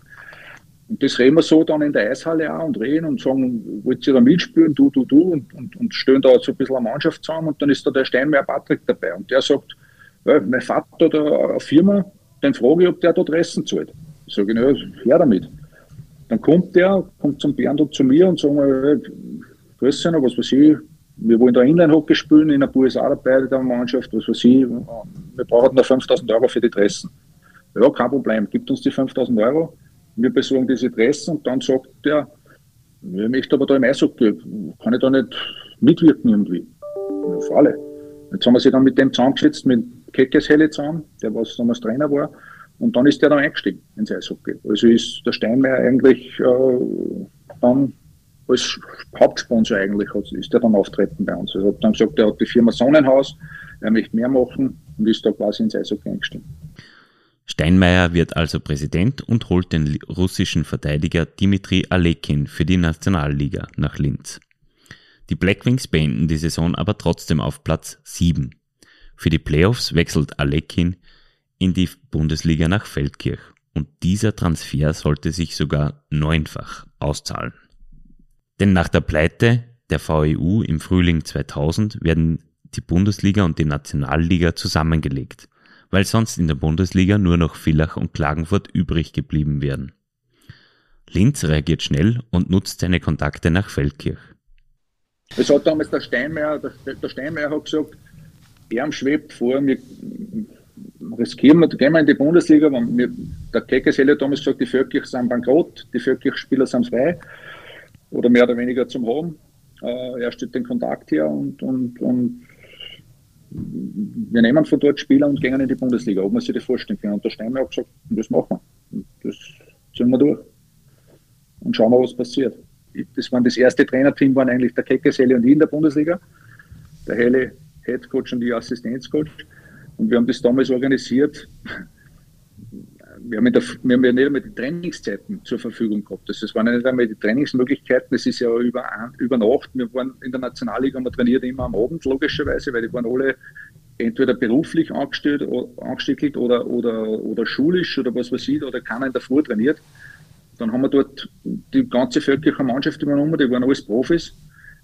[0.90, 4.06] Und das reden wir so dann in der Eishalle auch und reden und sagen, wollt
[4.06, 6.90] ihr da mitspielen, du, du, du, und, und, und stellen da so ein bisschen eine
[6.90, 9.76] Mannschaft zusammen und dann ist da der Steinmeier Patrick dabei und der sagt,
[10.26, 12.06] ja, mein Vater hat eine Firma,
[12.44, 13.94] den frage ich, ob der da Adressen zahlt.
[14.26, 15.50] Ich sage, ja, her damit.
[16.28, 19.02] Dann kommt der, kommt zum Bernd und zu mir und sagen,
[19.80, 20.78] grüß noch, was weiß ich,
[21.18, 25.46] wir wollen da Inline-Hockey spielen, in der USA dabei, der Mannschaft, was weiß ich, wir
[25.46, 27.10] brauchen da 5000 Euro für die Dressen.
[27.76, 29.78] Ja, kein Problem, gibt uns die 5000 Euro,
[30.16, 32.28] wir besorgen diese Dressen und dann sagt der,
[33.02, 34.34] ich möchte aber da im Eishockey,
[34.82, 35.36] kann ich da nicht
[35.82, 36.66] mitwirken irgendwie?
[37.36, 37.78] Auf alle.
[38.32, 41.80] Jetzt haben wir sich dann mit dem zusammengesetzt, mit Keckes Helle zusammen, der was damals
[41.80, 42.32] Trainer war,
[42.80, 44.56] und dann ist der dann eingestiegen ins Eishockey.
[44.68, 47.26] Also ist der Steinmeier eigentlich äh,
[47.62, 47.94] dann
[48.48, 48.80] als
[49.20, 51.56] Hauptsponsor eigentlich ist der dann auftreten bei uns.
[51.56, 53.38] Also hat dann gesagt, er hat die Firma Sonnenhaus,
[53.82, 56.46] er möchte mehr machen und ist da quasi ins Eishockey eingestiegen.
[57.46, 64.00] Steinmeier wird also Präsident und holt den russischen Verteidiger Dimitri Alekin für die Nationalliga nach
[64.00, 64.40] Linz.
[65.30, 68.56] Die Blackwings beenden die Saison aber trotzdem auf Platz 7.
[69.16, 70.98] Für die Playoffs wechselt Alekin
[71.58, 73.42] in die Bundesliga nach Feldkirch
[73.74, 77.54] und dieser Transfer sollte sich sogar neunfach auszahlen.
[78.60, 82.44] Denn nach der Pleite der VEU im Frühling 2000 werden
[82.76, 85.50] die Bundesliga und die Nationalliga zusammengelegt,
[85.92, 89.94] weil sonst in der Bundesliga nur noch Villach und Klagenfurt übrig geblieben wären.
[91.10, 94.20] Linz reagiert schnell und nutzt seine Kontakte nach Feldkirch.
[95.38, 97.98] Es hat damals der Steinmeier, der, der Steinmeier hat gesagt,
[98.70, 99.78] er schwebt vor, wir
[101.18, 103.10] riskieren wir, gehen wir in die Bundesliga, wir,
[103.54, 107.20] der Keckes hat damals gesagt, die Feldkirch sind bankrott, die Feldkirch-Spieler sind frei
[108.14, 109.38] oder mehr oder weniger zum haben.
[109.82, 112.42] Äh, er stellt den Kontakt her und, und, und
[113.50, 117.00] wir nehmen von dort Spieler und gehen in die Bundesliga, ob man sich das vorstellen
[117.00, 117.14] kann.
[117.14, 118.62] Und der Steinmeier hat gesagt, das machen wir.
[118.92, 119.36] Und das
[119.96, 120.40] ziehen wir durch.
[121.60, 122.58] Und schauen wir, was passiert.
[123.16, 126.20] Das waren das erste Trainerteam, waren eigentlich der Keckeselle und ich in der Bundesliga.
[127.08, 127.52] Der Helle
[127.84, 129.30] Head Coach und ich Assistenzcoach.
[129.98, 131.48] Und wir haben das damals organisiert
[133.26, 136.28] wir haben, der, wir haben ja nicht einmal die Trainingszeiten zur Verfügung gehabt.
[136.28, 138.10] Das waren ja nicht einmal die Trainingsmöglichkeiten.
[138.12, 138.84] Das ist ja über,
[139.18, 139.70] über Nacht.
[139.74, 143.36] Wir waren in der Nationalliga, wir trainiert immer am Abend, logischerweise, weil die waren alle
[143.98, 149.14] entweder beruflich angestellt, angestickelt oder, oder, oder schulisch oder was weiß ich, oder keiner in
[149.14, 149.82] der Früh trainiert.
[150.58, 154.34] Dann haben wir dort die ganze völkische Mannschaft übernommen, die waren alles Profis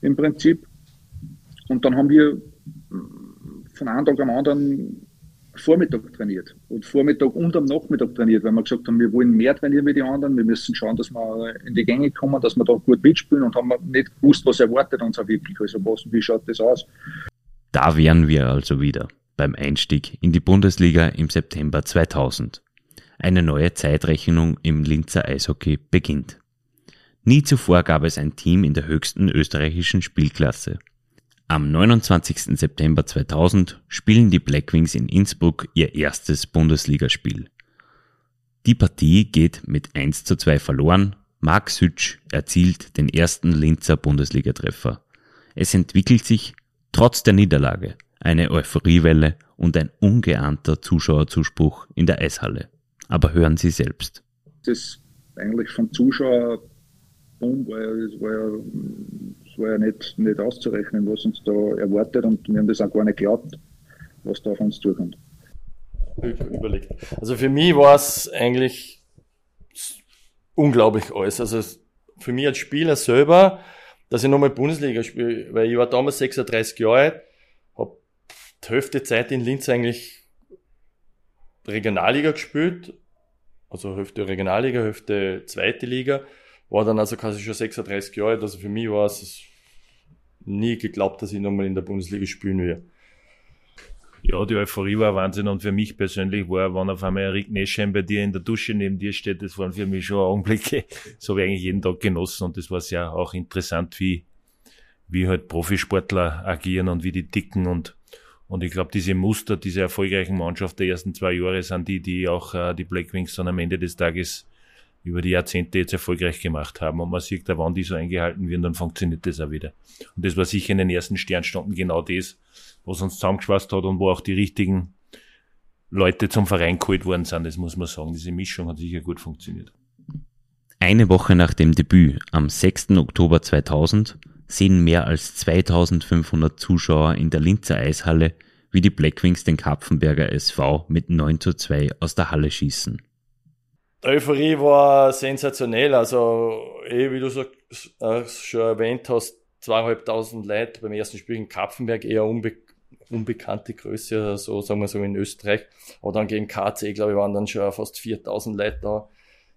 [0.02, 0.66] im Prinzip.
[1.68, 2.42] Und dann haben wir
[3.74, 5.06] von einem Tag am anderen
[5.60, 9.56] Vormittag trainiert und Vormittag und am Nachmittag trainiert, weil wir gesagt haben, wir wollen mehr
[9.56, 12.66] trainieren wie die anderen, wir müssen schauen, dass wir in die Gänge kommen, dass wir
[12.66, 16.22] da gut mitspielen und haben nicht gewusst, was erwartet uns auch wirklich, also was, wie
[16.22, 16.86] schaut das aus.
[17.72, 22.62] Da wären wir also wieder beim Einstieg in die Bundesliga im September 2000.
[23.20, 26.40] Eine neue Zeitrechnung im Linzer Eishockey beginnt.
[27.24, 30.80] Nie zuvor gab es ein Team in der höchsten österreichischen Spielklasse.
[31.52, 32.60] Am 29.
[32.60, 37.50] September 2000 spielen die Blackwings in Innsbruck ihr erstes Bundesligaspiel.
[38.68, 41.16] Die Partie geht mit 1 zu 2 verloren.
[41.40, 45.04] Marc Sütsch erzielt den ersten Linzer Bundesligatreffer.
[45.56, 46.54] Es entwickelt sich,
[46.92, 52.70] trotz der Niederlage, eine Euphoriewelle und ein ungeahnter Zuschauerzuspruch in der Eishalle.
[53.08, 54.24] Aber hören Sie selbst.
[54.66, 55.04] Das ist
[55.36, 56.62] eigentlich vom Zuschauer
[57.40, 57.90] Boom war ja,
[59.60, 63.04] war ja, nicht, nicht auszurechnen, was uns da erwartet und wir haben das auch gar
[63.04, 63.58] nicht geglaubt,
[64.24, 65.18] was da auf uns zukommt.
[66.22, 66.90] Überlegt.
[67.18, 69.04] Also für mich war es eigentlich
[70.56, 71.40] unglaublich alles.
[71.40, 71.62] Also
[72.20, 73.60] für mich als Spieler selber,
[74.10, 77.22] dass ich nochmal Bundesliga spiele, weil ich war damals 36 Jahre alt,
[77.78, 77.98] habe
[78.64, 80.28] die Hälfte Zeit in Linz eigentlich
[81.68, 82.94] Regionalliga gespielt,
[83.70, 86.22] also Hälfte Regionalliga, Hälfte zweite Liga
[86.70, 88.42] war dann also quasi schon 36 Jahre alt.
[88.42, 89.42] Also für mich war es
[90.46, 92.84] nie geglaubt, dass ich nochmal in der Bundesliga spielen will.
[94.22, 97.94] Ja, die Euphorie war Wahnsinn und für mich persönlich war, wenn auf einmal Rick Neschheim
[97.94, 100.86] bei dir in der Dusche neben dir steht, das waren für mich schon Augenblicke,
[101.18, 104.26] so habe ich eigentlich jeden Tag genossen und das war sehr auch interessant, wie,
[105.08, 107.96] wie halt Profisportler agieren und wie die ticken und,
[108.50, 112.28] und ich glaube, diese Muster, diese erfolgreichen Mannschaft der ersten zwei Jahre sind die, die
[112.28, 114.49] auch äh, die Blackwings dann am Ende des Tages
[115.04, 117.00] über die Jahrzehnte jetzt erfolgreich gemacht haben.
[117.00, 119.74] Und man sieht, da wann die so eingehalten werden, dann funktioniert das auch wieder.
[120.16, 122.38] Und das war sicher in den ersten Sternstunden genau das,
[122.86, 124.94] was uns zusammengeschweißt hat und wo auch die richtigen
[125.90, 127.46] Leute zum Verein geholt worden sind.
[127.46, 128.14] Das muss man sagen.
[128.14, 129.72] Diese Mischung hat sicher gut funktioniert.
[130.80, 132.92] Eine Woche nach dem Debüt, am 6.
[132.92, 138.34] Oktober 2000, sehen mehr als 2500 Zuschauer in der Linzer Eishalle,
[138.72, 143.02] wie die Blackwings den Kapfenberger SV mit 9 zu 2 aus der Halle schießen.
[144.02, 145.94] Die Euphorie war sensationell.
[145.94, 147.44] Also, eh, wie du so,
[148.00, 152.58] äh, schon erwähnt hast, zweieinhalbtausend Leute beim ersten Spiel in Kapfenberg, eher unbe
[153.10, 155.66] unbekannte Größe, so sagen wir so in Österreich.
[156.02, 159.10] Aber dann gegen KC, glaube ich, waren dann schon fast 4000 Leute da.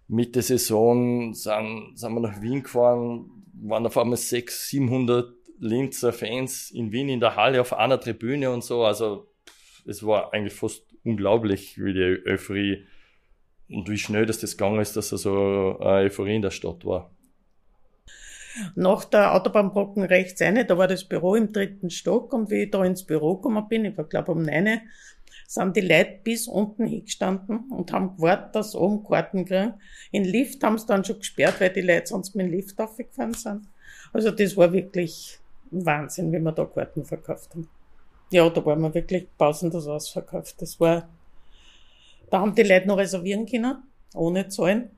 [0.09, 3.31] Mitte Saison sind, sind wir nach Wien gefahren,
[3.63, 8.51] waren auf einmal 600, 700 Linzer Fans in Wien in der Halle auf einer Tribüne
[8.51, 8.85] und so.
[8.85, 9.29] Also,
[9.87, 12.87] es war eigentlich fast unglaublich, wie die Euphorie
[13.73, 16.85] und wie schnell dass das gegangen ist, dass er so eine Euphorie in der Stadt
[16.85, 17.11] war.
[18.75, 22.71] Nach der Autobahnbrocken rechts rein, da war das Büro im dritten Stock und wie ich
[22.71, 24.81] da ins Büro gekommen bin, ich war glaube um neun,
[25.47, 29.75] sind die Leute bis unten hingestanden und haben gewartet, dass sie oben Karten kriegen.
[30.11, 33.35] In Lift haben sie dann schon gesperrt, weil die Leute sonst mit dem Lift aufgefahren
[33.35, 33.69] sind.
[34.13, 35.39] Also das war wirklich
[35.71, 37.69] Wahnsinn, wie wir da Karten verkauft haben.
[38.31, 40.61] Ja, da waren wir wirklich pausenlos ausverkauft.
[40.61, 41.09] Das war
[42.33, 43.83] da haben die Leute noch reservieren können,
[44.15, 44.91] ohne Zahlen.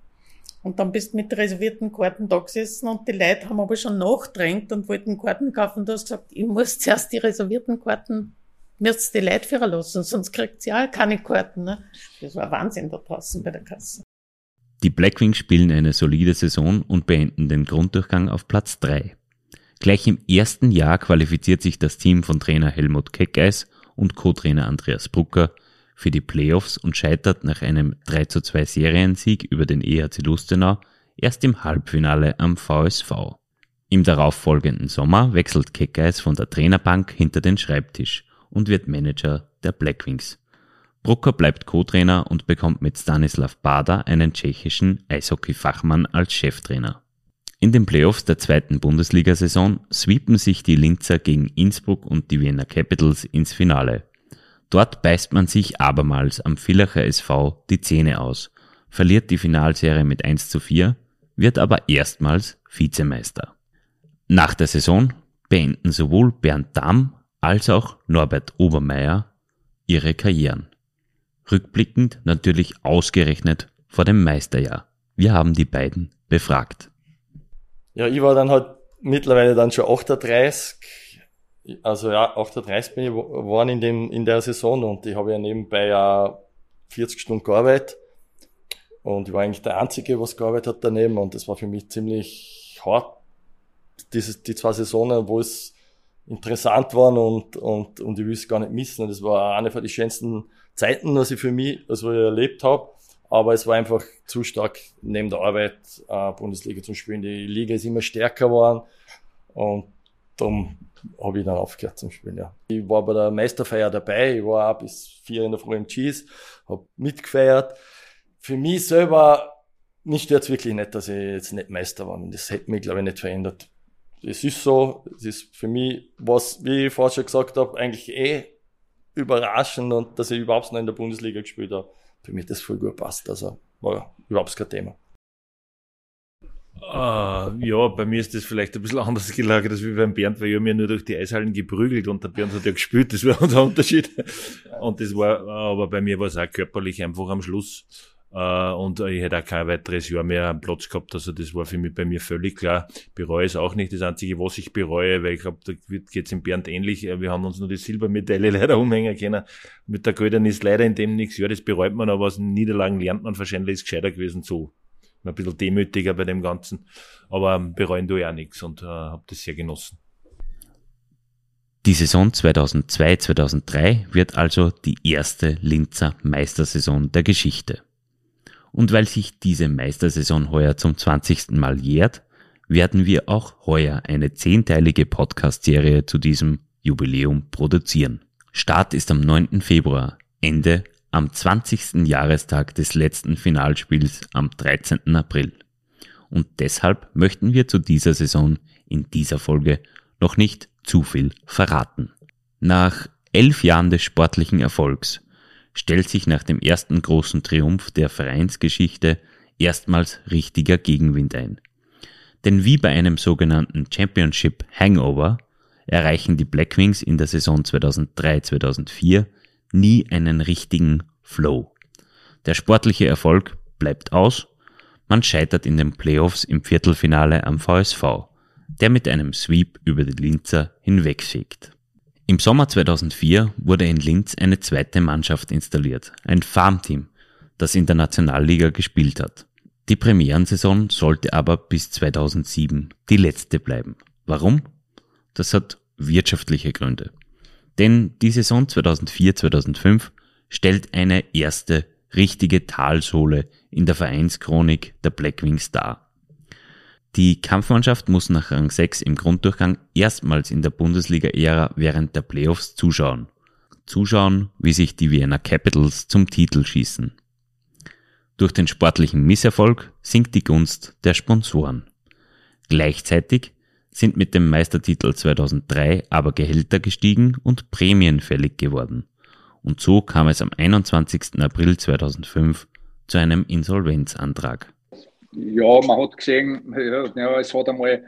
[0.63, 3.99] Und dann bist du mit reservierten Karten da gesessen und die Leute haben aber schon
[3.99, 5.85] nachdrängt und wollten Karten kaufen.
[5.85, 8.37] Du hast gesagt, ich muss zuerst die reservierten Karten,
[8.79, 11.65] müsst die Leute führen lassen, sonst kriegt ihr ja keine Karten.
[11.65, 11.85] Ne?
[12.21, 14.05] Das war Wahnsinn da draußen bei der Kasse.
[14.85, 19.17] Die Blackwings spielen eine solide Saison und beenden den Grunddurchgang auf Platz 3.
[19.81, 23.67] Gleich im ersten Jahr qualifiziert sich das Team von Trainer Helmut Keckeis
[23.97, 25.53] und Co-Trainer Andreas Brucker
[25.95, 30.79] für die Playoffs und scheitert nach einem 3 zu 2 Seriensieg über den EHC Lustenau
[31.17, 33.13] erst im Halbfinale am VSV.
[33.89, 39.73] Im darauffolgenden Sommer wechselt Keckeis von der Trainerbank hinter den Schreibtisch und wird Manager der
[39.73, 40.39] Blackwings.
[41.03, 47.03] Brucker bleibt Co-Trainer und bekommt mit Stanislav Bader einen tschechischen Eishockey-Fachmann als Cheftrainer.
[47.61, 52.65] In den Playoffs der zweiten Bundesliga-Saison sweepen sich die Linzer gegen Innsbruck und die Vienna
[52.65, 54.05] Capitals ins Finale.
[54.71, 58.51] Dort beißt man sich abermals am Villacher SV die Zähne aus,
[58.89, 60.97] verliert die Finalserie mit 1 zu 4,
[61.37, 63.55] wird aber erstmals Vizemeister.
[64.29, 65.13] Nach der Saison
[65.49, 69.33] beenden sowohl Bernd Damm als auch Norbert Obermeier
[69.87, 70.69] ihre Karrieren.
[71.51, 74.89] Rückblickend natürlich ausgerechnet vor dem Meisterjahr.
[75.15, 76.91] Wir haben die beiden befragt.
[77.95, 78.67] Ja, ich war dann halt
[79.01, 80.79] mittlerweile dann schon 38,
[81.83, 85.39] also ja, 38 bin ich geworden in, dem, in der Saison und ich habe ja
[85.39, 86.39] nebenbei ja
[86.89, 87.97] 40 Stunden gearbeitet
[89.03, 91.91] und ich war eigentlich der Einzige, was gearbeitet hat daneben und das war für mich
[91.91, 93.17] ziemlich hart,
[94.13, 95.75] diese, die zwei Saisonen, wo es
[96.27, 99.03] interessant waren und, und, und ich will es gar nicht missen.
[99.03, 102.63] Und das war eine von den schönsten Zeiten, was ich für mich, also ich erlebt
[102.65, 102.89] habe.
[103.31, 107.23] Aber es war einfach zu stark neben der Arbeit, äh, Bundesliga zu spielen.
[107.23, 108.83] Die Liga ist immer stärker geworden
[109.55, 109.87] und
[110.37, 110.79] darum
[111.23, 112.55] habe ich dann aufgehört zum Spielen, ja.
[112.69, 115.87] Ich war bei der Meisterfeier dabei, ich war auch bis vier in der Früh im
[115.87, 116.27] Cheese,
[116.69, 117.77] habe mitgefeiert.
[118.39, 119.65] Für mich selber,
[120.05, 122.21] nicht jetzt wirklich nicht, dass ich jetzt nicht Meister war.
[122.27, 123.69] Das hätte mich, glaube ich, nicht verändert.
[124.23, 128.11] Es ist so, es ist für mich, was, wie ich vorher schon gesagt habe, eigentlich
[128.11, 128.47] eh
[129.15, 131.91] überraschend und dass ich überhaupt noch in der Bundesliga gespielt habe.
[132.23, 133.29] Für mich das voll gut passt.
[133.29, 134.97] Also war überhaupt kein Thema.
[136.83, 140.41] Uh, ja, bei mir ist das vielleicht ein bisschen anders gelagert als wie beim Bernd,
[140.41, 143.25] weil ich mir nur durch die Eishallen geprügelt und der Bernd hat ja gespielt, das
[143.25, 144.11] war unser Unterschied.
[144.81, 147.87] Und das war, aber bei mir war es auch körperlich einfach am Schluss,
[148.35, 151.15] Äh, und ich hätte auch kein weiteres Jahr mehr am Platz gehabt.
[151.15, 152.89] Also das war für mich bei mir völlig klar.
[153.15, 153.93] Bereue es auch nicht.
[153.93, 157.03] Das Einzige, was ich bereue, weil ich glaube, da geht es in Bernd ähnlich.
[157.05, 159.45] Wir haben uns nur die Silbermedaille leider umhängen können.
[159.87, 161.39] Mit der Goldenen ist leider in dem nichts.
[161.39, 164.73] Ja, das bereut man, aber aus den Niederlagen lernt man wahrscheinlich, ist gescheiter gewesen so.
[165.25, 166.87] Ein bisschen demütiger bei dem Ganzen.
[167.29, 169.99] Aber bereuen tue ich auch nichts und äh, habe das sehr genossen.
[171.87, 177.83] Die Saison 2002-2003 wird also die erste Linzer Meistersaison der Geschichte.
[178.73, 181.51] Und weil sich diese Meistersaison heuer zum 20.
[181.51, 182.23] Mal jährt,
[182.69, 188.25] werden wir auch heuer eine zehnteilige Podcast-Serie zu diesem Jubiläum produzieren.
[188.53, 189.61] Start ist am 9.
[189.61, 192.09] Februar, Ende am 20.
[192.09, 195.15] Jahrestag des letzten Finalspiels am 13.
[195.15, 195.53] April.
[196.29, 199.79] Und deshalb möchten wir zu dieser Saison in dieser Folge
[200.19, 202.11] noch nicht zu viel verraten.
[202.59, 205.21] Nach elf Jahren des sportlichen Erfolgs
[205.73, 209.21] stellt sich nach dem ersten großen Triumph der Vereinsgeschichte
[209.57, 211.61] erstmals richtiger Gegenwind ein.
[212.45, 215.39] Denn wie bei einem sogenannten Championship Hangover
[215.87, 219.27] erreichen die Blackwings in der Saison 2003-2004
[219.75, 221.75] nie einen richtigen Flow.
[222.47, 224.49] Der sportliche Erfolg bleibt aus,
[225.09, 228.29] man scheitert in den Playoffs im Viertelfinale am VSV
[228.81, 231.73] der mit einem Sweep über die Linzer hinwegfegt.
[232.27, 237.09] Im Sommer 2004 wurde in Linz eine zweite Mannschaft installiert, ein Farmteam,
[237.59, 239.47] das in der Nationalliga gespielt hat.
[239.89, 243.97] Die Premierensaison sollte aber bis 2007 die letzte bleiben.
[244.25, 244.63] Warum?
[245.35, 247.13] Das hat wirtschaftliche Gründe.
[247.79, 250.11] Denn die Saison 2004-2005
[250.49, 256.11] stellt eine erste richtige Talsohle in der Vereinschronik der Blackwings dar.
[257.17, 262.75] Die Kampfmannschaft muss nach Rang 6 im Grunddurchgang erstmals in der Bundesliga-Ära während der Playoffs
[262.75, 263.29] zuschauen.
[263.87, 267.13] Zuschauen, wie sich die Vienna Capitals zum Titel schießen.
[268.37, 271.85] Durch den sportlichen Misserfolg sinkt die Gunst der Sponsoren.
[272.69, 273.54] Gleichzeitig
[273.95, 279.07] sind mit dem Meistertitel 2003 aber Gehälter gestiegen und Prämien fällig geworden.
[279.63, 281.41] Und so kam es am 21.
[281.41, 282.69] April 2005
[283.07, 284.75] zu einem Insolvenzantrag
[285.37, 286.75] ja, man hat gesehen,
[287.17, 288.03] ja, es hat einmal,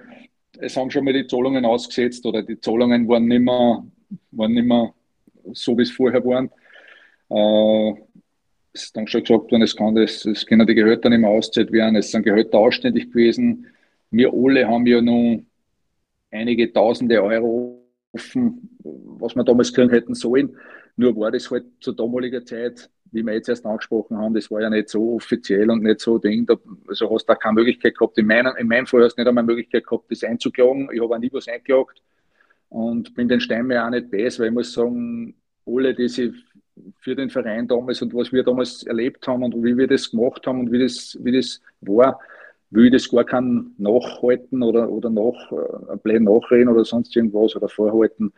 [0.58, 3.84] es haben schon mal die Zahlungen ausgesetzt oder die Zahlungen waren nicht mehr,
[4.30, 4.92] waren nicht mehr
[5.52, 6.50] so, wie es vorher waren.
[7.30, 8.00] Äh,
[8.72, 11.30] es ist dann schon gesagt worden, es, kann das, es können die Gehälter nicht mehr
[11.30, 13.66] ausgezahlt werden, es sind Gehälter ausständig gewesen.
[14.10, 15.45] Wir alle haben ja nun
[16.30, 20.56] einige tausende Euro offen, was wir damals kriegen hätten sollen.
[20.96, 24.60] Nur war das halt zu damaliger Zeit wie wir jetzt erst angesprochen haben, das war
[24.60, 26.46] ja nicht so offiziell und nicht so Ding.
[26.46, 26.56] Da,
[26.88, 28.18] also hast du da keine Möglichkeit gehabt.
[28.18, 30.90] In, meinem, in meinem Fall hast du nicht einmal Möglichkeit gehabt, das einzuklagen.
[30.92, 32.02] Ich habe auch nie was eingeklagt
[32.68, 35.34] und bin den Steinmeier auch nicht besser, weil ich muss sagen,
[35.66, 36.32] alle diese
[37.00, 40.46] für den Verein damals und was wir damals erlebt haben und wie wir das gemacht
[40.46, 42.20] haben und wie das, wie das war,
[42.70, 47.68] will ich das gar kein nachhalten oder, oder nach, äh, nachreden oder sonst irgendwas oder
[47.68, 48.32] vorhalten,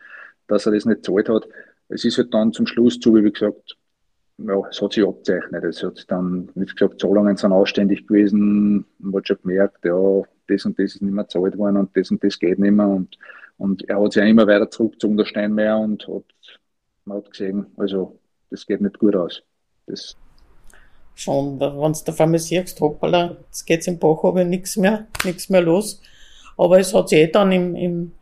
[0.47, 1.47] dass er das nicht zahlt hat.
[1.89, 3.77] Es ist halt dann zum Schluss zu, wie gesagt,
[4.37, 5.63] ja, es hat sich abzeichnet.
[5.63, 8.85] Es hat dann, wie gesagt, Zahlungen sind ausständig gewesen.
[8.99, 12.11] Man hat schon gemerkt, ja, das und das ist nicht mehr gezahlt worden und das
[12.11, 12.87] und das geht nicht mehr.
[12.87, 13.17] Und,
[13.57, 16.23] und er hat sich ja immer weiter zurückgezogen, der Steinmeier, und hat,
[17.05, 18.17] man hat gesehen, also,
[18.49, 19.43] das geht nicht gut aus.
[19.87, 20.15] Das
[21.19, 25.49] Schon, wenn du auf einmal siehst, hoppala, jetzt geht's im Bach aber nichts mehr, nichts
[25.49, 26.01] mehr los.
[26.55, 28.13] Aber es hat sich eh dann im, im,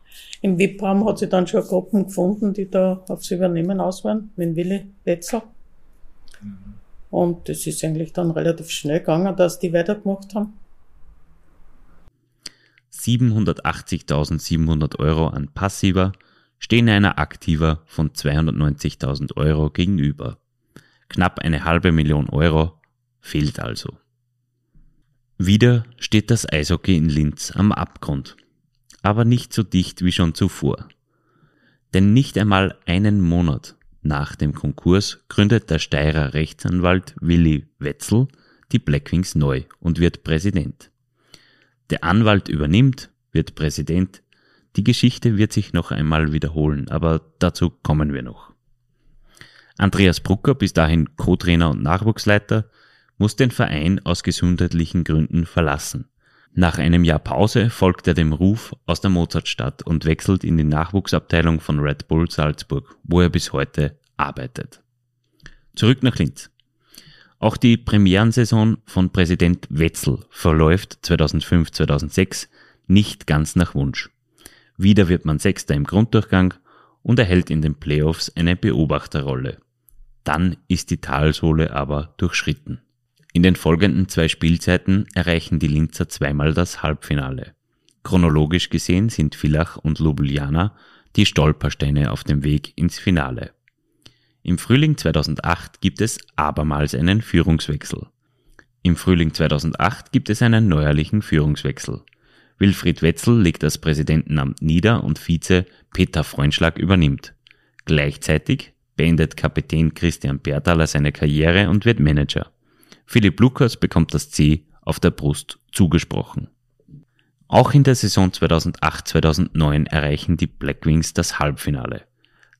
[0.41, 4.55] im WIP-Raum hat sich dann schon Gruppen gefunden, die da aufs Übernehmen aus waren, mit
[4.55, 5.43] Willi Wetzel.
[7.11, 10.53] Und es ist eigentlich dann relativ schnell gegangen, dass die weitergemacht haben.
[12.91, 16.13] 780.700 Euro an passiver
[16.57, 20.39] stehen einer aktiver von 290.000 Euro gegenüber.
[21.09, 22.76] Knapp eine halbe Million Euro
[23.27, 23.97] fehlt also.
[25.37, 28.37] Wieder steht das Eishockey in Linz am Abgrund,
[29.03, 30.87] aber nicht so dicht wie schon zuvor.
[31.93, 38.27] Denn nicht einmal einen Monat nach dem Konkurs gründet der Steirer Rechtsanwalt Willi Wetzel
[38.71, 40.91] die Blackwings neu und wird Präsident.
[41.89, 44.21] Der Anwalt übernimmt, wird Präsident.
[44.75, 48.51] Die Geschichte wird sich noch einmal wiederholen, aber dazu kommen wir noch.
[49.77, 52.69] Andreas Brucker, bis dahin Co-Trainer und Nachwuchsleiter,
[53.17, 56.09] muss den Verein aus gesundheitlichen Gründen verlassen.
[56.53, 60.63] Nach einem Jahr Pause folgt er dem Ruf aus der Mozartstadt und wechselt in die
[60.63, 64.81] Nachwuchsabteilung von Red Bull Salzburg, wo er bis heute arbeitet.
[65.75, 66.49] Zurück nach Linz.
[67.39, 72.47] Auch die Premierensaison von Präsident Wetzel verläuft 2005-2006
[72.87, 74.09] nicht ganz nach Wunsch.
[74.77, 76.55] Wieder wird man Sechster im Grunddurchgang
[77.03, 79.59] und erhält in den Playoffs eine Beobachterrolle.
[80.23, 82.81] Dann ist die Talsohle aber durchschritten.
[83.37, 87.53] In den folgenden zwei Spielzeiten erreichen die Linzer zweimal das Halbfinale.
[88.01, 90.75] Chronologisch gesehen sind Villach und Ljubljana
[91.15, 93.51] die Stolpersteine auf dem Weg ins Finale.
[94.41, 98.07] Im Frühling 2008 gibt es abermals einen Führungswechsel.
[98.81, 102.01] Im Frühling 2008 gibt es einen neuerlichen Führungswechsel.
[102.57, 107.35] Wilfried Wetzel legt das Präsidentenamt nieder und Vize Peter Freundschlag übernimmt.
[107.85, 112.51] Gleichzeitig beendet Kapitän Christian Bertaler seine Karriere und wird Manager.
[113.07, 116.49] Philipp Lukas bekommt das C auf der Brust zugesprochen.
[117.47, 122.03] Auch in der Saison 2008-2009 erreichen die Blackwings das Halbfinale.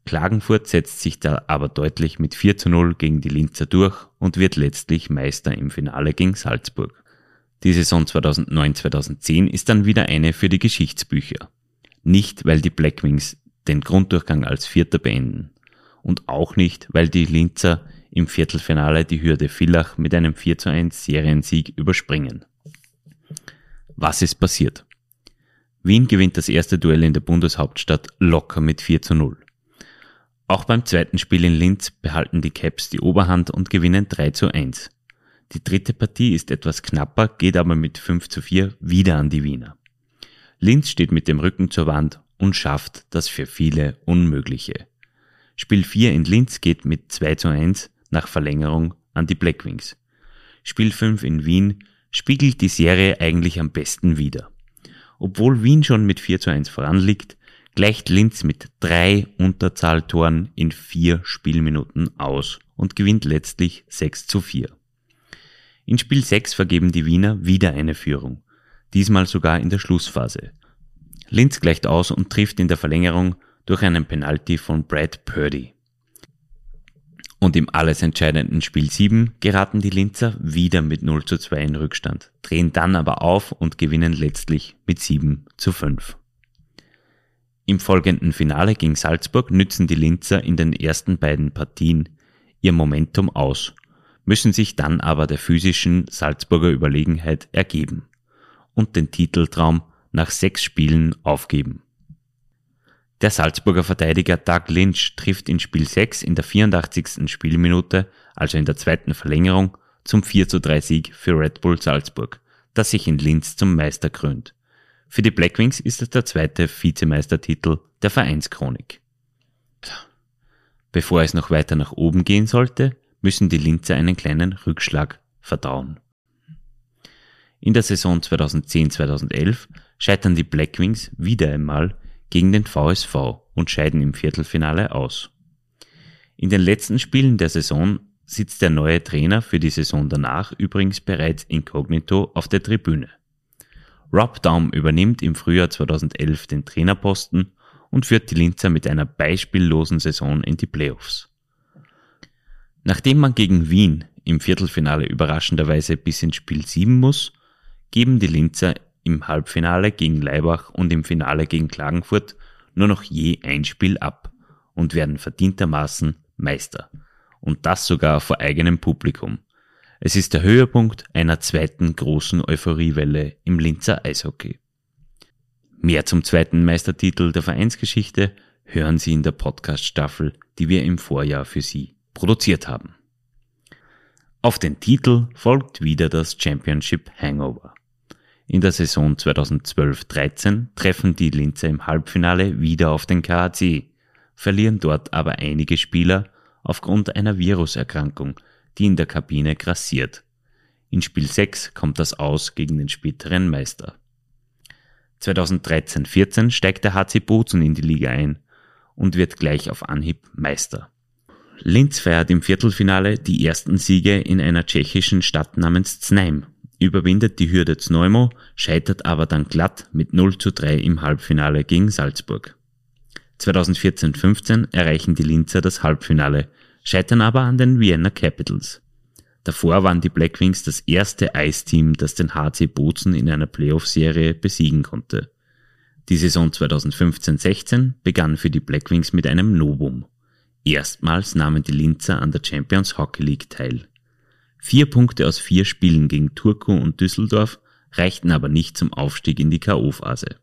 [0.06, 4.38] Klagenfurt setzt sich da aber deutlich mit 4 zu 0 gegen die Linzer durch und
[4.38, 7.04] wird letztlich Meister im Finale gegen Salzburg.
[7.64, 11.50] Die Saison 2009-2010 ist dann wieder eine für die Geschichtsbücher.
[12.04, 13.36] Nicht, weil die Blackwings
[13.68, 15.50] den Grunddurchgang als Vierter beenden.
[16.04, 17.82] Und auch nicht, weil die Linzer
[18.12, 22.46] im Viertelfinale die Hürde Villach mit einem 4 zu 1 Seriensieg überspringen.
[23.96, 24.86] Was ist passiert?
[25.84, 29.38] Wien gewinnt das erste Duell in der Bundeshauptstadt locker mit 4 zu 0.
[30.48, 34.54] Auch beim zweiten Spiel in Linz behalten die Caps die Oberhand und gewinnen 3 zu
[34.54, 34.90] 1.
[35.54, 39.44] Die dritte Partie ist etwas knapper, geht aber mit 5 zu 4 wieder an die
[39.44, 39.78] Wiener.
[40.60, 44.88] Linz steht mit dem Rücken zur Wand und schafft das für viele Unmögliche.
[45.56, 49.98] Spiel 4 in Linz geht mit 2 zu 1 nach Verlängerung an die Blackwings.
[50.64, 54.50] Spiel 5 in Wien spiegelt die Serie eigentlich am besten wider.
[55.20, 57.38] Obwohl Wien schon mit 4 zu 1 voranliegt,
[57.76, 64.70] gleicht Linz mit drei Unterzahltoren in vier Spielminuten aus und gewinnt letztlich 6 zu 4.
[65.86, 68.44] In Spiel 6 vergeben die Wiener wieder eine Führung,
[68.94, 70.52] diesmal sogar in der Schlussphase.
[71.30, 73.36] Linz gleicht aus und trifft in der Verlängerung
[73.66, 75.77] durch einen Penalty von Brad Purdy.
[77.40, 81.76] Und im alles entscheidenden Spiel 7 geraten die Linzer wieder mit 0 zu 2 in
[81.76, 86.18] Rückstand, drehen dann aber auf und gewinnen letztlich mit 7 zu 5.
[87.68, 92.10] Im folgenden Finale gegen Salzburg nützen die Linzer in den ersten beiden Partien
[92.62, 93.74] ihr Momentum aus,
[94.26, 98.04] müssen sich dann aber der physischen Salzburger Überlegenheit ergeben
[98.74, 101.84] und den Titeltraum nach sechs Spielen aufgeben.
[103.22, 107.28] Der Salzburger Verteidiger Doug Lynch trifft in Spiel 6 in der 84.
[107.32, 112.40] Spielminute, also in der zweiten Verlängerung, zum 4 zu 3 Sieg für Red Bull Salzburg,
[112.76, 114.54] das sich in Linz zum Meister krönt.
[115.10, 119.02] Für die Blackwings ist es der zweite Vizemeistertitel der Vereinschronik.
[120.92, 126.00] Bevor es noch weiter nach oben gehen sollte, müssen die Linzer einen kleinen Rückschlag verdauen.
[127.60, 131.96] In der Saison 2010-2011 scheitern die Blackwings wieder einmal
[132.30, 133.16] gegen den VSV
[133.56, 135.32] und scheiden im Viertelfinale aus.
[136.36, 141.00] In den letzten Spielen der Saison sitzt der neue Trainer für die Saison danach übrigens
[141.02, 143.10] bereits inkognito auf der Tribüne.
[144.14, 147.52] Rob Daum übernimmt im Frühjahr 2011 den Trainerposten
[147.90, 151.30] und führt die Linzer mit einer beispiellosen Saison in die Playoffs.
[152.84, 157.34] Nachdem man gegen Wien im Viertelfinale überraschenderweise bis ins Spiel 7 muss,
[157.92, 158.76] geben die Linzer
[159.08, 162.36] im Halbfinale gegen Leibach und im Finale gegen Klagenfurt
[162.76, 164.32] nur noch je ein Spiel ab
[164.74, 166.92] und werden verdientermaßen Meister.
[167.40, 169.40] Und das sogar vor eigenem Publikum.
[170.00, 174.60] Es ist der Höhepunkt einer zweiten großen Euphoriewelle im Linzer Eishockey.
[175.80, 178.36] Mehr zum zweiten Meistertitel der Vereinsgeschichte
[178.66, 182.96] hören Sie in der Podcast-Staffel, die wir im Vorjahr für Sie produziert haben.
[184.42, 187.74] Auf den Titel folgt wieder das Championship Hangover.
[188.50, 193.84] In der Saison 2012-13 treffen die Linzer im Halbfinale wieder auf den KAC,
[194.36, 196.30] verlieren dort aber einige Spieler
[196.64, 198.40] aufgrund einer Viruserkrankung,
[198.78, 200.24] die in der Kabine grassiert.
[200.90, 203.96] In Spiel 6 kommt das aus gegen den späteren Meister.
[205.22, 208.40] 2013-14 steigt der HC Bozen in die Liga ein
[208.96, 210.90] und wird gleich auf Anhieb Meister.
[211.60, 216.46] Linz feiert im Viertelfinale die ersten Siege in einer tschechischen Stadt namens Znaim
[216.80, 221.90] überwindet die Hürde Zneumo, scheitert aber dann glatt mit 0 zu 3 im Halbfinale gegen
[221.90, 222.56] Salzburg.
[223.40, 226.50] 2014-15 erreichen die Linzer das Halbfinale,
[226.84, 228.82] scheitern aber an den Vienna Capitals.
[229.44, 234.84] Davor waren die Blackwings das erste Eisteam, das den HC Bozen in einer Playoff-Serie besiegen
[234.84, 235.32] konnte.
[236.10, 240.06] Die Saison 2015-16 begann für die Blackwings mit einem Novum.
[240.66, 243.88] Erstmals nahmen die Linzer an der Champions Hockey League teil.
[244.60, 247.60] Vier Punkte aus vier Spielen gegen Turku und Düsseldorf
[247.94, 250.36] reichten aber nicht zum Aufstieg in die K.O.-Phase.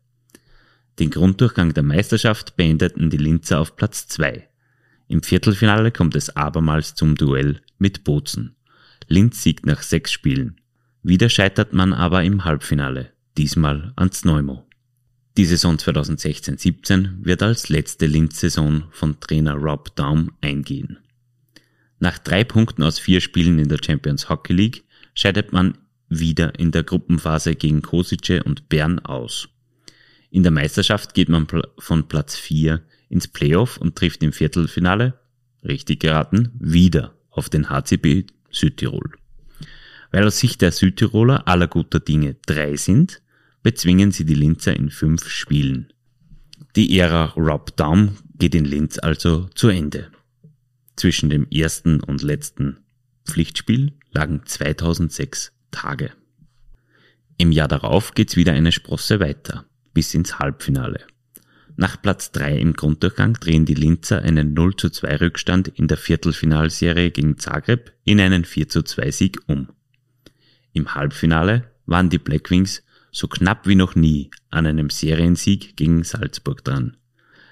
[0.99, 4.47] Den Grunddurchgang der Meisterschaft beendeten die Linzer auf Platz zwei.
[5.07, 8.55] Im Viertelfinale kommt es abermals zum Duell mit Bozen.
[9.07, 10.55] Linz siegt nach sechs Spielen.
[11.03, 14.65] Wieder scheitert man aber im Halbfinale, diesmal an Zneumo.
[15.37, 20.97] Die Saison 2016-17 wird als letzte Linz-Saison von Trainer Rob Daum eingehen.
[21.99, 24.83] Nach drei Punkten aus vier Spielen in der Champions Hockey League
[25.13, 25.77] scheidet man
[26.09, 29.49] wieder in der Gruppenphase gegen Kosice und Bern aus.
[30.29, 31.47] In der Meisterschaft geht man
[31.79, 35.19] von Platz 4 ins Playoff und trifft im Viertelfinale,
[35.63, 39.11] richtig geraten, wieder auf den HCB Südtirol.
[40.11, 43.21] Weil aus Sicht der Südtiroler aller guter Dinge drei sind,
[43.63, 45.91] bezwingen sie die Linzer in fünf Spielen.
[46.75, 50.11] Die Ära Rob Daum geht in Linz also zu Ende.
[50.95, 52.77] Zwischen dem ersten und letzten
[53.25, 56.11] Pflichtspiel lagen 2006 Tage.
[57.37, 61.05] Im Jahr darauf geht's wieder eine Sprosse weiter, bis ins Halbfinale.
[61.77, 65.97] Nach Platz 3 im Grunddurchgang drehen die Linzer einen 0 zu 2 Rückstand in der
[65.97, 69.67] Viertelfinalserie gegen Zagreb in einen 4 zu 2 Sieg um.
[70.71, 76.63] Im Halbfinale waren die Blackwings so knapp wie noch nie an einem Seriensieg gegen Salzburg
[76.63, 76.95] dran.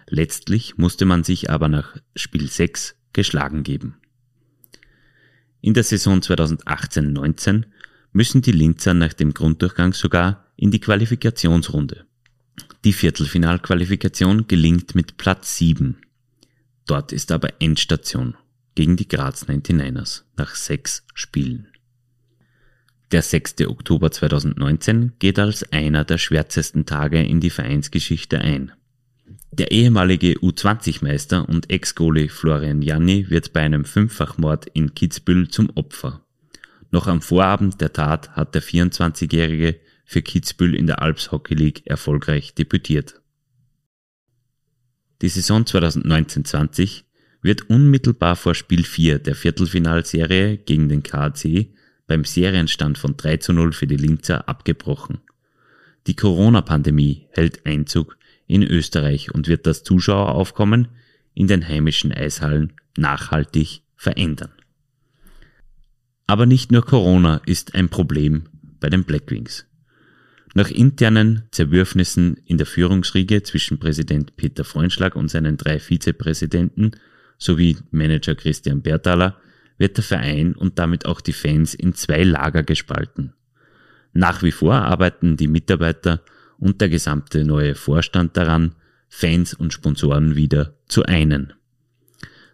[0.08, 3.96] Letztlich musste man sich aber nach Spiel 6 geschlagen geben.
[5.62, 7.64] In der Saison 2018-19
[8.12, 12.06] müssen die Linzer nach dem Grunddurchgang sogar in die Qualifikationsrunde.
[12.84, 15.98] Die Viertelfinalqualifikation gelingt mit Platz 7.
[16.86, 18.36] Dort ist aber Endstation
[18.76, 21.68] gegen die Graz 99ers nach sechs Spielen.
[23.12, 23.68] Der 6.
[23.68, 28.72] Oktober 2019 geht als einer der schwärzesten Tage in die Vereinsgeschichte ein.
[29.60, 36.26] Der ehemalige U20-Meister und Ex-Goalie Florian Janni wird bei einem Fünffachmord in Kitzbühel zum Opfer.
[36.90, 41.86] Noch am Vorabend der Tat hat der 24-Jährige für Kitzbühel in der Alps Hockey League
[41.86, 43.22] erfolgreich debütiert.
[45.22, 47.04] Die Saison 2019-20
[47.44, 51.68] wird unmittelbar vor Spiel 4 der Viertelfinalserie gegen den KAC
[52.08, 55.20] beim Serienstand von 3 zu 0 für die Linzer abgebrochen.
[56.08, 58.18] Die Corona-Pandemie hält Einzug
[58.54, 60.90] in Österreich und wird das Zuschaueraufkommen
[61.34, 64.52] in den heimischen Eishallen nachhaltig verändern.
[66.28, 68.44] Aber nicht nur Corona ist ein Problem
[68.80, 69.66] bei den Blackwings.
[70.54, 76.92] Nach internen Zerwürfnissen in der Führungsriege zwischen Präsident Peter Freundschlag und seinen drei Vizepräsidenten
[77.40, 79.36] sowie Manager Christian Bertaler
[79.80, 83.34] wird der Verein und damit auch die Fans in zwei Lager gespalten.
[84.14, 86.22] Nach wie vor arbeiten die Mitarbeiter
[86.64, 88.76] und der gesamte neue Vorstand daran,
[89.10, 91.52] Fans und Sponsoren wieder zu einen.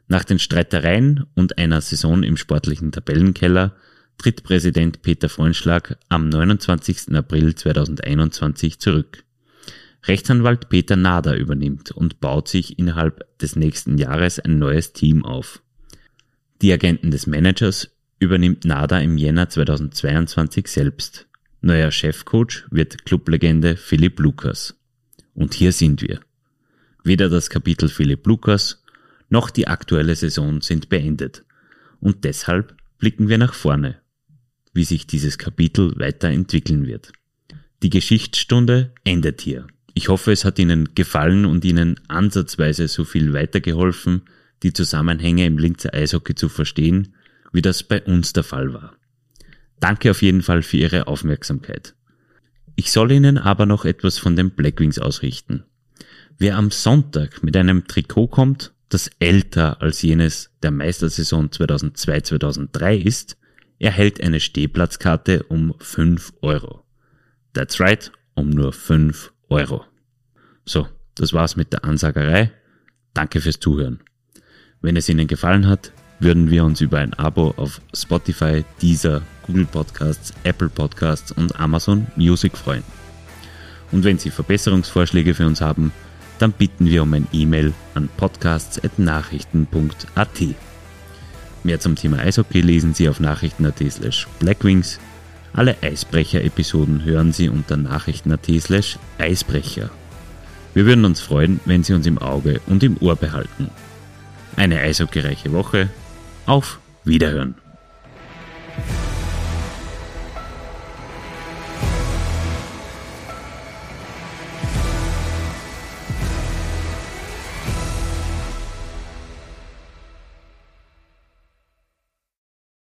[0.07, 3.75] Nach den Streitereien und einer Saison im sportlichen Tabellenkeller
[4.17, 7.15] tritt Präsident Peter Freundschlag am 29.
[7.15, 9.23] April 2021 zurück.
[10.05, 15.61] Rechtsanwalt Peter Nader übernimmt und baut sich innerhalb des nächsten Jahres ein neues Team auf.
[16.63, 21.28] Die Agenten des Managers übernimmt Nader im Jänner 2022 selbst.
[21.61, 24.79] Neuer Chefcoach wird Clublegende Philipp Lukas.
[25.33, 26.21] Und hier sind wir.
[27.03, 28.81] Weder das Kapitel Philipp Lukas
[29.27, 31.43] noch die aktuelle Saison sind beendet.
[31.99, 33.97] Und deshalb blicken wir nach vorne,
[34.73, 37.11] wie sich dieses Kapitel weiterentwickeln wird.
[37.83, 39.67] Die Geschichtsstunde endet hier.
[39.93, 44.21] Ich hoffe, es hat Ihnen gefallen und Ihnen ansatzweise so viel weitergeholfen,
[44.63, 47.15] die Zusammenhänge im Linzer Eishockey zu verstehen,
[47.51, 48.95] wie das bei uns der Fall war.
[49.79, 51.95] Danke auf jeden Fall für Ihre Aufmerksamkeit.
[52.75, 55.63] Ich soll Ihnen aber noch etwas von den Blackwings ausrichten.
[56.37, 63.37] Wer am Sonntag mit einem Trikot kommt, das älter als jenes der Meistersaison 2002-2003 ist,
[63.77, 66.83] erhält eine Stehplatzkarte um 5 Euro.
[67.53, 69.85] That's right, um nur 5 Euro.
[70.65, 72.51] So, das war's mit der Ansagerei.
[73.13, 73.99] Danke fürs Zuhören.
[74.81, 79.65] Wenn es Ihnen gefallen hat, würden wir uns über ein Abo auf Spotify, Deezer, Google
[79.65, 82.83] Podcasts, Apple Podcasts und Amazon Music freuen.
[83.91, 85.91] Und wenn Sie Verbesserungsvorschläge für uns haben,
[86.37, 90.39] dann bitten wir um ein E-Mail an podcasts.nachrichten.at.
[91.63, 94.99] Mehr zum Thema Eishockey lesen Sie auf nachrichten.at slash blackwings.
[95.53, 99.89] Alle Eisbrecher-Episoden hören Sie unter nachrichten.at slash Eisbrecher.
[100.75, 103.71] Wir würden uns freuen, wenn Sie uns im Auge und im Ohr behalten.
[104.55, 105.89] Eine eishockeyreiche Woche.
[106.45, 107.55] Auf Wiederhören!